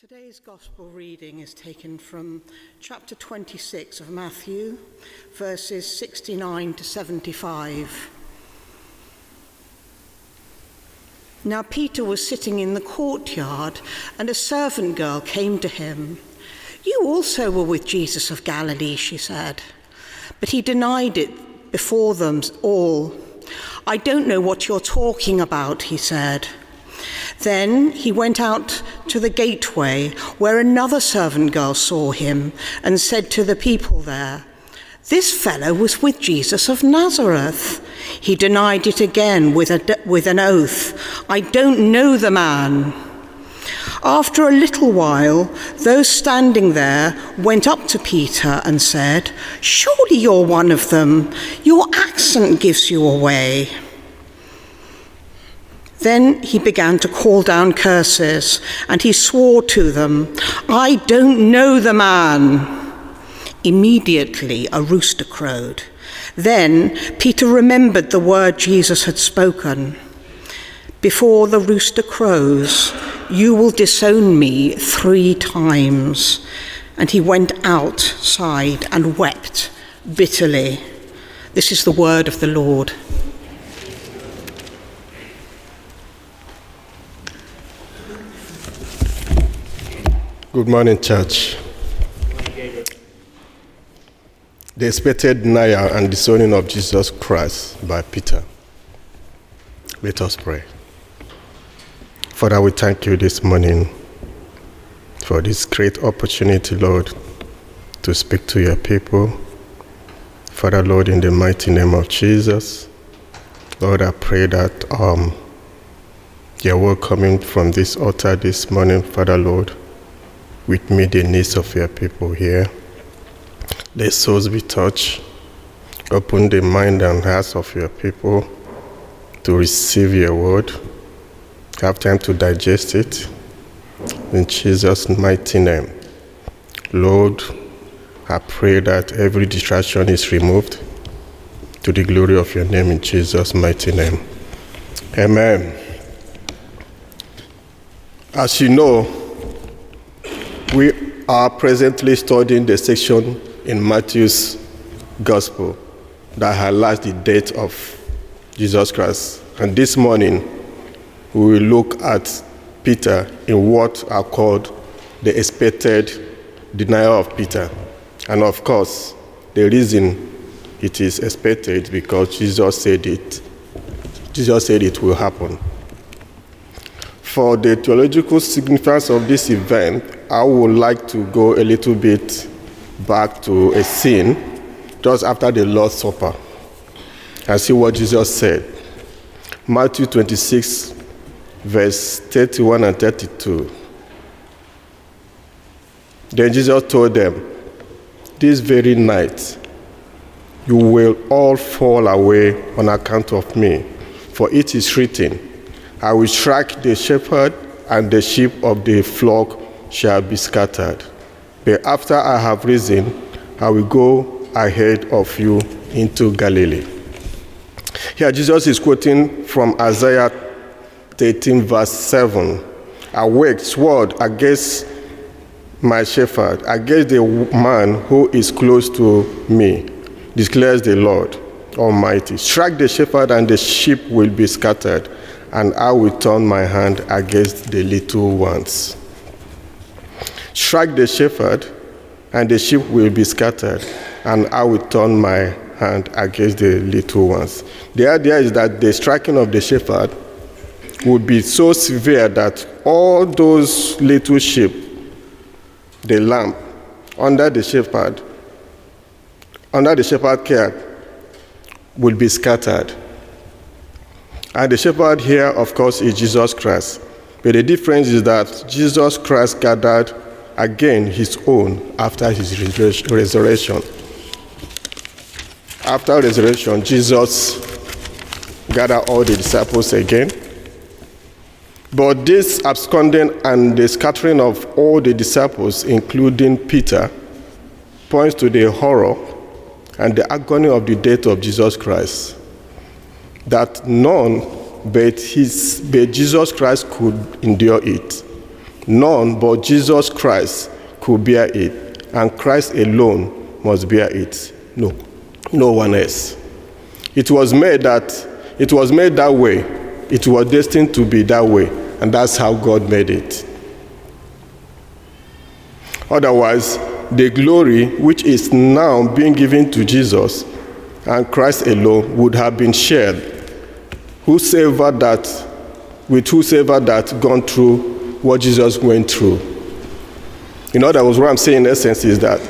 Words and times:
Today's 0.00 0.40
Gospel 0.40 0.86
reading 0.86 1.40
is 1.40 1.52
taken 1.52 1.98
from 1.98 2.40
chapter 2.80 3.14
26 3.14 4.00
of 4.00 4.08
Matthew, 4.08 4.78
verses 5.34 5.86
69 5.94 6.72
to 6.72 6.84
75. 6.84 8.10
Now 11.44 11.60
Peter 11.60 12.02
was 12.02 12.26
sitting 12.26 12.60
in 12.60 12.72
the 12.72 12.80
courtyard, 12.80 13.82
and 14.18 14.30
a 14.30 14.34
servant 14.34 14.96
girl 14.96 15.20
came 15.20 15.58
to 15.58 15.68
him. 15.68 16.16
You 16.82 17.02
also 17.04 17.50
were 17.50 17.62
with 17.62 17.84
Jesus 17.84 18.30
of 18.30 18.42
Galilee, 18.42 18.96
she 18.96 19.18
said. 19.18 19.60
But 20.40 20.48
he 20.48 20.62
denied 20.62 21.18
it 21.18 21.70
before 21.72 22.14
them 22.14 22.40
all. 22.62 23.14
I 23.86 23.98
don't 23.98 24.26
know 24.26 24.40
what 24.40 24.66
you're 24.66 24.80
talking 24.80 25.42
about, 25.42 25.82
he 25.82 25.98
said. 25.98 26.48
Then 27.38 27.92
he 27.92 28.12
went 28.12 28.40
out 28.40 28.82
to 29.08 29.20
the 29.20 29.30
gateway, 29.30 30.10
where 30.38 30.58
another 30.58 31.00
servant 31.00 31.52
girl 31.52 31.74
saw 31.74 32.10
him 32.12 32.52
and 32.82 33.00
said 33.00 33.30
to 33.30 33.44
the 33.44 33.56
people 33.56 34.00
there, 34.00 34.44
This 35.08 35.32
fellow 35.32 35.72
was 35.72 36.02
with 36.02 36.20
Jesus 36.20 36.68
of 36.68 36.82
Nazareth. 36.82 37.86
He 38.20 38.34
denied 38.34 38.86
it 38.86 39.00
again 39.00 39.54
with, 39.54 39.70
a, 39.70 39.98
with 40.04 40.26
an 40.26 40.38
oath 40.38 41.24
I 41.28 41.40
don't 41.40 41.92
know 41.92 42.16
the 42.16 42.30
man. 42.30 42.92
After 44.02 44.48
a 44.48 44.52
little 44.52 44.90
while, 44.92 45.44
those 45.84 46.08
standing 46.08 46.72
there 46.72 47.20
went 47.36 47.68
up 47.68 47.86
to 47.88 47.98
Peter 47.98 48.62
and 48.64 48.80
said, 48.80 49.30
Surely 49.60 50.16
you're 50.16 50.46
one 50.46 50.70
of 50.72 50.88
them. 50.88 51.30
Your 51.64 51.86
accent 51.94 52.60
gives 52.60 52.90
you 52.90 53.06
away. 53.06 53.68
Then 56.00 56.42
he 56.42 56.58
began 56.58 56.98
to 57.00 57.08
call 57.08 57.42
down 57.42 57.74
curses, 57.74 58.60
and 58.88 59.02
he 59.02 59.12
swore 59.12 59.62
to 59.64 59.92
them, 59.92 60.34
I 60.68 60.96
don't 61.06 61.50
know 61.50 61.78
the 61.78 61.92
man. 61.92 62.94
Immediately 63.64 64.66
a 64.72 64.80
rooster 64.80 65.24
crowed. 65.24 65.82
Then 66.36 66.96
Peter 67.18 67.46
remembered 67.46 68.10
the 68.10 68.18
word 68.18 68.58
Jesus 68.58 69.04
had 69.04 69.18
spoken 69.18 69.96
Before 71.02 71.46
the 71.46 71.60
rooster 71.60 72.02
crows, 72.02 72.92
you 73.30 73.54
will 73.54 73.70
disown 73.70 74.38
me 74.38 74.72
three 74.72 75.34
times. 75.34 76.44
And 76.96 77.10
he 77.10 77.20
went 77.20 77.52
outside 77.64 78.86
and 78.92 79.16
wept 79.16 79.70
bitterly. 80.14 80.80
This 81.54 81.72
is 81.72 81.84
the 81.84 81.92
word 81.92 82.28
of 82.28 82.40
the 82.40 82.46
Lord. 82.46 82.92
Good 90.52 90.66
morning, 90.66 91.00
church. 91.00 91.56
The 94.76 94.88
expected 94.88 95.44
denial 95.44 95.94
and 95.94 96.10
disowning 96.10 96.52
of 96.52 96.66
Jesus 96.66 97.12
Christ 97.12 97.86
by 97.86 98.02
Peter. 98.02 98.42
Let 100.02 100.20
us 100.20 100.34
pray. 100.34 100.64
Father, 102.30 102.60
we 102.60 102.72
thank 102.72 103.06
you 103.06 103.16
this 103.16 103.44
morning 103.44 103.88
for 105.18 105.40
this 105.40 105.64
great 105.64 106.02
opportunity, 106.02 106.74
Lord, 106.74 107.12
to 108.02 108.12
speak 108.12 108.48
to 108.48 108.60
your 108.60 108.74
people. 108.74 109.32
Father, 110.46 110.82
Lord, 110.82 111.08
in 111.08 111.20
the 111.20 111.30
mighty 111.30 111.70
name 111.70 111.94
of 111.94 112.08
Jesus, 112.08 112.88
Lord, 113.80 114.02
I 114.02 114.10
pray 114.10 114.46
that 114.46 115.00
um, 115.00 115.32
your 116.64 116.76
word 116.76 117.02
coming 117.02 117.38
from 117.38 117.70
this 117.70 117.96
altar 117.96 118.34
this 118.34 118.68
morning, 118.68 119.00
Father, 119.00 119.38
Lord, 119.38 119.76
with 120.66 120.90
me 120.90 121.06
the 121.06 121.22
needs 121.22 121.56
of 121.56 121.74
your 121.74 121.88
people 121.88 122.32
here. 122.32 122.66
Let 123.96 124.12
souls 124.12 124.48
be 124.48 124.60
touched. 124.60 125.20
Open 126.10 126.48
the 126.48 126.60
mind 126.60 127.02
and 127.02 127.22
hearts 127.22 127.54
of 127.56 127.74
your 127.74 127.88
people 127.88 128.48
to 129.42 129.56
receive 129.56 130.14
your 130.14 130.34
word. 130.34 130.72
Have 131.80 131.98
time 131.98 132.18
to 132.20 132.34
digest 132.34 132.94
it. 132.94 133.28
In 134.32 134.46
Jesus' 134.46 135.08
mighty 135.08 135.58
name. 135.58 135.90
Lord, 136.92 137.42
I 138.28 138.38
pray 138.38 138.80
that 138.80 139.12
every 139.12 139.46
distraction 139.46 140.08
is 140.08 140.30
removed 140.32 140.80
to 141.82 141.92
the 141.92 142.04
glory 142.04 142.38
of 142.38 142.54
your 142.54 142.64
name 142.64 142.90
in 142.90 143.00
Jesus' 143.00 143.54
mighty 143.54 143.92
name. 143.92 144.20
Amen. 145.18 145.76
As 148.34 148.60
you 148.60 148.68
know, 148.68 149.19
are 151.30 151.48
presently 151.48 152.16
studying 152.16 152.66
the 152.66 152.76
section 152.76 153.40
in 153.64 153.80
Matthew's 153.80 154.58
Gospel 155.22 155.78
that 156.36 156.56
highlights 156.56 157.06
the 157.06 157.12
death 157.12 157.52
of 157.52 157.72
Jesus 158.56 158.90
Christ. 158.90 159.40
And 159.60 159.76
this 159.76 159.96
morning, 159.96 160.42
we 161.32 161.52
will 161.52 161.62
look 161.62 162.02
at 162.02 162.42
Peter 162.82 163.30
in 163.46 163.70
what 163.70 164.10
are 164.10 164.24
called 164.24 164.76
the 165.22 165.38
expected 165.38 166.10
denial 166.74 167.20
of 167.20 167.36
Peter. 167.36 167.70
And 168.28 168.42
of 168.42 168.64
course, 168.64 169.14
the 169.54 169.70
reason 169.70 170.34
it 170.80 171.00
is 171.00 171.20
expected 171.20 171.92
because 171.92 172.36
Jesus 172.40 172.82
said 172.82 173.06
it. 173.06 173.40
Jesus 174.32 174.66
said 174.66 174.82
it 174.82 175.00
will 175.00 175.14
happen. 175.14 175.60
For 177.22 177.56
the 177.56 177.76
theological 177.76 178.40
significance 178.40 179.10
of 179.10 179.28
this 179.28 179.48
event, 179.48 180.16
I 180.30 180.44
would 180.44 180.70
like 180.70 181.08
to 181.08 181.24
go 181.32 181.54
a 181.54 181.64
little 181.64 181.96
bit 181.96 182.48
back 183.00 183.42
to 183.42 183.72
a 183.72 183.82
scene 183.82 184.36
just 185.02 185.24
after 185.24 185.50
the 185.50 185.66
Lord's 185.66 185.94
Supper 185.94 186.32
and 187.48 187.60
see 187.60 187.72
what 187.72 187.96
Jesus 187.96 188.32
said. 188.32 188.64
Matthew 189.66 190.06
26, 190.06 190.94
verse 191.64 192.20
31 192.20 192.84
and 192.84 192.96
32. 192.96 193.68
Then 196.28 196.52
Jesus 196.52 196.84
told 196.86 197.14
them, 197.14 197.50
This 198.38 198.60
very 198.60 198.94
night 198.94 199.58
you 200.68 200.76
will 200.76 201.16
all 201.28 201.56
fall 201.56 202.06
away 202.06 202.72
on 202.76 202.88
account 202.88 203.32
of 203.32 203.56
me, 203.56 203.82
for 204.32 204.48
it 204.54 204.76
is 204.76 204.96
written, 204.96 205.64
I 206.00 206.12
will 206.12 206.28
strike 206.28 206.82
the 206.82 206.94
shepherd, 206.94 207.52
and 207.88 208.08
the 208.08 208.22
sheep 208.22 208.52
of 208.62 208.84
the 208.84 209.02
flock 209.02 209.59
shall 209.90 210.22
be 210.22 210.36
scattered. 210.36 211.04
But 211.64 211.84
after 211.84 212.14
I 212.14 212.38
have 212.38 212.64
risen, 212.64 213.28
I 213.60 213.68
will 213.68 213.84
go 213.84 214.48
ahead 214.54 215.06
of 215.12 215.38
you 215.38 215.60
into 215.92 216.34
Galilee. 216.34 216.86
Here, 218.16 218.32
Jesus 218.32 218.66
is 218.66 218.78
quoting 218.78 219.44
from 219.44 219.76
Isaiah 219.80 220.30
13, 221.16 221.62
verse 221.62 221.90
7. 221.90 222.64
Awake, 223.14 223.60
sword 223.60 224.14
against 224.20 224.86
my 225.82 226.04
shepherd, 226.04 226.62
against 226.66 227.08
the 227.08 227.20
man 227.52 228.00
who 228.04 228.30
is 228.30 228.50
close 228.50 228.88
to 228.90 229.24
me, 229.48 229.88
declares 230.36 230.82
the 230.82 230.96
Lord 230.96 231.36
Almighty. 231.76 232.36
Strike 232.36 232.78
the 232.78 232.88
shepherd, 232.88 233.30
and 233.30 233.48
the 233.48 233.56
sheep 233.56 234.06
will 234.08 234.30
be 234.30 234.46
scattered 234.46 235.08
and 235.52 235.74
I 235.74 235.92
will 235.92 236.16
turn 236.18 236.46
my 236.46 236.60
hand 236.62 237.04
against 237.08 237.70
the 237.70 237.82
little 237.82 238.36
ones. 238.36 238.96
Strike 240.54 240.96
the 240.96 241.06
shepherd, 241.06 241.66
and 242.32 242.48
the 242.48 242.58
sheep 242.58 242.84
will 242.88 243.10
be 243.10 243.24
scattered, 243.24 243.84
and 244.24 244.46
I 244.48 244.62
will 244.64 244.78
turn 244.78 245.20
my 245.20 245.54
hand 245.78 246.10
against 246.14 246.58
the 246.58 246.80
little 246.80 247.28
ones. 247.28 247.64
The 247.94 248.08
idea 248.08 248.38
is 248.38 248.52
that 248.52 248.80
the 248.80 248.92
striking 248.92 249.36
of 249.36 249.50
the 249.52 249.60
shepherd 249.60 250.10
would 251.06 251.26
be 251.26 251.40
so 251.40 251.72
severe 251.72 252.28
that 252.28 252.66
all 252.84 253.24
those 253.26 254.00
little 254.00 254.38
sheep, 254.38 254.72
the 256.02 256.20
lamb, 256.20 256.54
under 257.18 257.48
the 257.50 257.62
shepherd, 257.62 258.20
under 259.72 259.94
the 259.94 260.02
shepherd 260.02 260.44
care, 260.44 260.98
would 261.96 262.18
be 262.18 262.28
scattered 262.28 262.94
and 264.54 264.72
the 264.72 264.76
shepherd 264.76 265.20
here, 265.20 265.46
of 265.46 265.74
course, 265.74 266.00
is 266.00 266.14
Jesus 266.14 266.54
Christ. 266.54 267.00
But 267.42 267.52
the 267.52 267.62
difference 267.62 268.08
is 268.08 268.22
that 268.24 268.64
Jesus 268.68 269.16
Christ 269.16 269.60
gathered 269.60 270.12
again 270.60 271.06
his 271.06 271.38
own 271.46 271.94
after 271.98 272.30
his 272.30 272.60
resurrection. 273.10 273.82
After 275.84 276.20
resurrection, 276.20 276.84
Jesus 276.84 277.58
gathered 278.68 279.08
all 279.08 279.24
the 279.24 279.36
disciples 279.36 279.92
again. 279.92 280.30
But 281.92 282.24
this 282.24 282.64
absconding 282.64 283.40
and 283.44 283.76
the 283.76 283.88
scattering 283.88 284.40
of 284.40 284.64
all 284.78 285.00
the 285.00 285.12
disciples, 285.12 285.82
including 285.84 286.58
Peter, 286.58 287.10
points 288.08 288.34
to 288.36 288.48
the 288.48 288.70
horror 288.70 289.16
and 289.98 290.14
the 290.14 290.30
agony 290.32 290.68
of 290.68 290.86
the 290.86 290.94
death 290.94 291.26
of 291.26 291.40
Jesus 291.40 291.76
Christ 291.76 292.36
that 293.46 293.86
none 293.86 294.40
but, 294.84 295.20
his, 295.20 295.82
but 295.90 296.10
Jesus 296.12 296.52
Christ 296.52 296.88
could 296.90 297.38
endure 297.42 297.80
it. 297.82 298.24
None 298.90 299.38
but 299.38 299.62
Jesus 299.62 300.10
Christ 300.10 300.68
could 301.00 301.22
bear 301.22 301.48
it, 301.54 302.08
and 302.12 302.36
Christ 302.36 302.74
alone 302.74 303.60
must 303.62 303.88
bear 303.88 304.10
it. 304.10 304.52
No, 304.74 304.92
no 305.52 305.70
one 305.70 305.94
else. 305.94 306.36
It 307.14 307.30
was 307.30 307.54
made 307.54 307.82
that 307.82 308.26
it 308.58 308.72
was 308.72 308.90
made 308.90 309.14
that 309.14 309.32
way. 309.32 309.58
It 310.10 310.26
was 310.26 310.50
destined 310.50 310.92
to 310.94 311.04
be 311.04 311.22
that 311.22 311.44
way, 311.44 311.68
and 312.00 312.12
that's 312.12 312.36
how 312.36 312.52
God 312.54 312.90
made 312.90 313.10
it. 313.10 313.46
Otherwise, 316.10 316.76
the 317.12 317.30
glory 317.30 317.96
which 317.98 318.24
is 318.24 318.52
now 318.52 319.06
being 319.14 319.34
given 319.34 319.70
to 319.70 319.84
Jesus 319.84 320.44
and 321.06 321.30
Christ 321.30 321.68
alone 321.68 322.16
would 322.16 322.34
have 322.34 322.56
been 322.56 322.72
shared. 322.72 323.22
Whosoever 324.26 324.90
that, 324.98 325.46
with 326.08 326.26
whosoever 326.26 326.80
that 326.80 327.20
gone 327.20 327.42
through 327.42 327.99
what 328.22 328.40
Jesus 328.40 328.78
went 328.78 329.10
through. 329.10 329.38
In 330.74 330.84
other 330.84 331.04
words, 331.04 331.18
what 331.18 331.28
I'm 331.28 331.36
saying 331.36 331.64
in 331.64 331.66
essence 331.66 332.04
is 332.04 332.18
that 332.20 332.40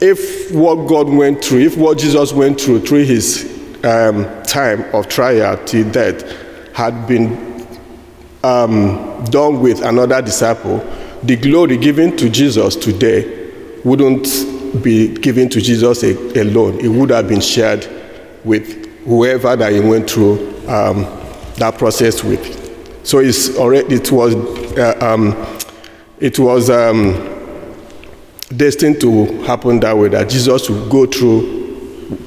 if 0.00 0.50
what 0.52 0.86
God 0.88 1.08
went 1.08 1.44
through, 1.44 1.60
if 1.60 1.76
what 1.76 1.98
Jesus 1.98 2.32
went 2.32 2.60
through 2.60 2.80
through 2.86 3.04
his 3.04 3.44
um, 3.84 4.24
time 4.44 4.84
of 4.94 5.08
trial 5.08 5.62
till 5.64 5.90
death 5.90 6.22
had 6.72 7.06
been 7.06 7.66
um, 8.42 9.24
done 9.26 9.60
with 9.60 9.82
another 9.82 10.22
disciple, 10.22 10.78
the 11.22 11.36
glory 11.36 11.76
given 11.76 12.16
to 12.16 12.30
Jesus 12.30 12.76
today 12.76 13.50
wouldn't 13.84 14.82
be 14.82 15.14
given 15.16 15.48
to 15.50 15.60
Jesus 15.60 16.02
alone. 16.02 16.80
It 16.80 16.88
would 16.88 17.10
have 17.10 17.28
been 17.28 17.40
shared 17.40 17.86
with 18.44 18.86
whoever 19.04 19.56
that 19.56 19.72
he 19.72 19.80
went 19.80 20.08
through 20.08 20.48
um, 20.68 21.02
that 21.56 21.74
process 21.76 22.24
with. 22.24 22.58
So 23.06 23.18
it's 23.18 23.56
already, 23.56 23.96
it 23.96 24.10
was, 24.12 24.34
um, 24.78 25.36
it 26.20 26.38
was 26.38 26.70
um, 26.70 27.14
destined 28.54 29.00
to 29.00 29.26
happen 29.42 29.80
that 29.80 29.96
way, 29.96 30.08
that 30.08 30.28
Jesus 30.28 30.68
would 30.68 30.90
go 30.90 31.06
through 31.06 31.58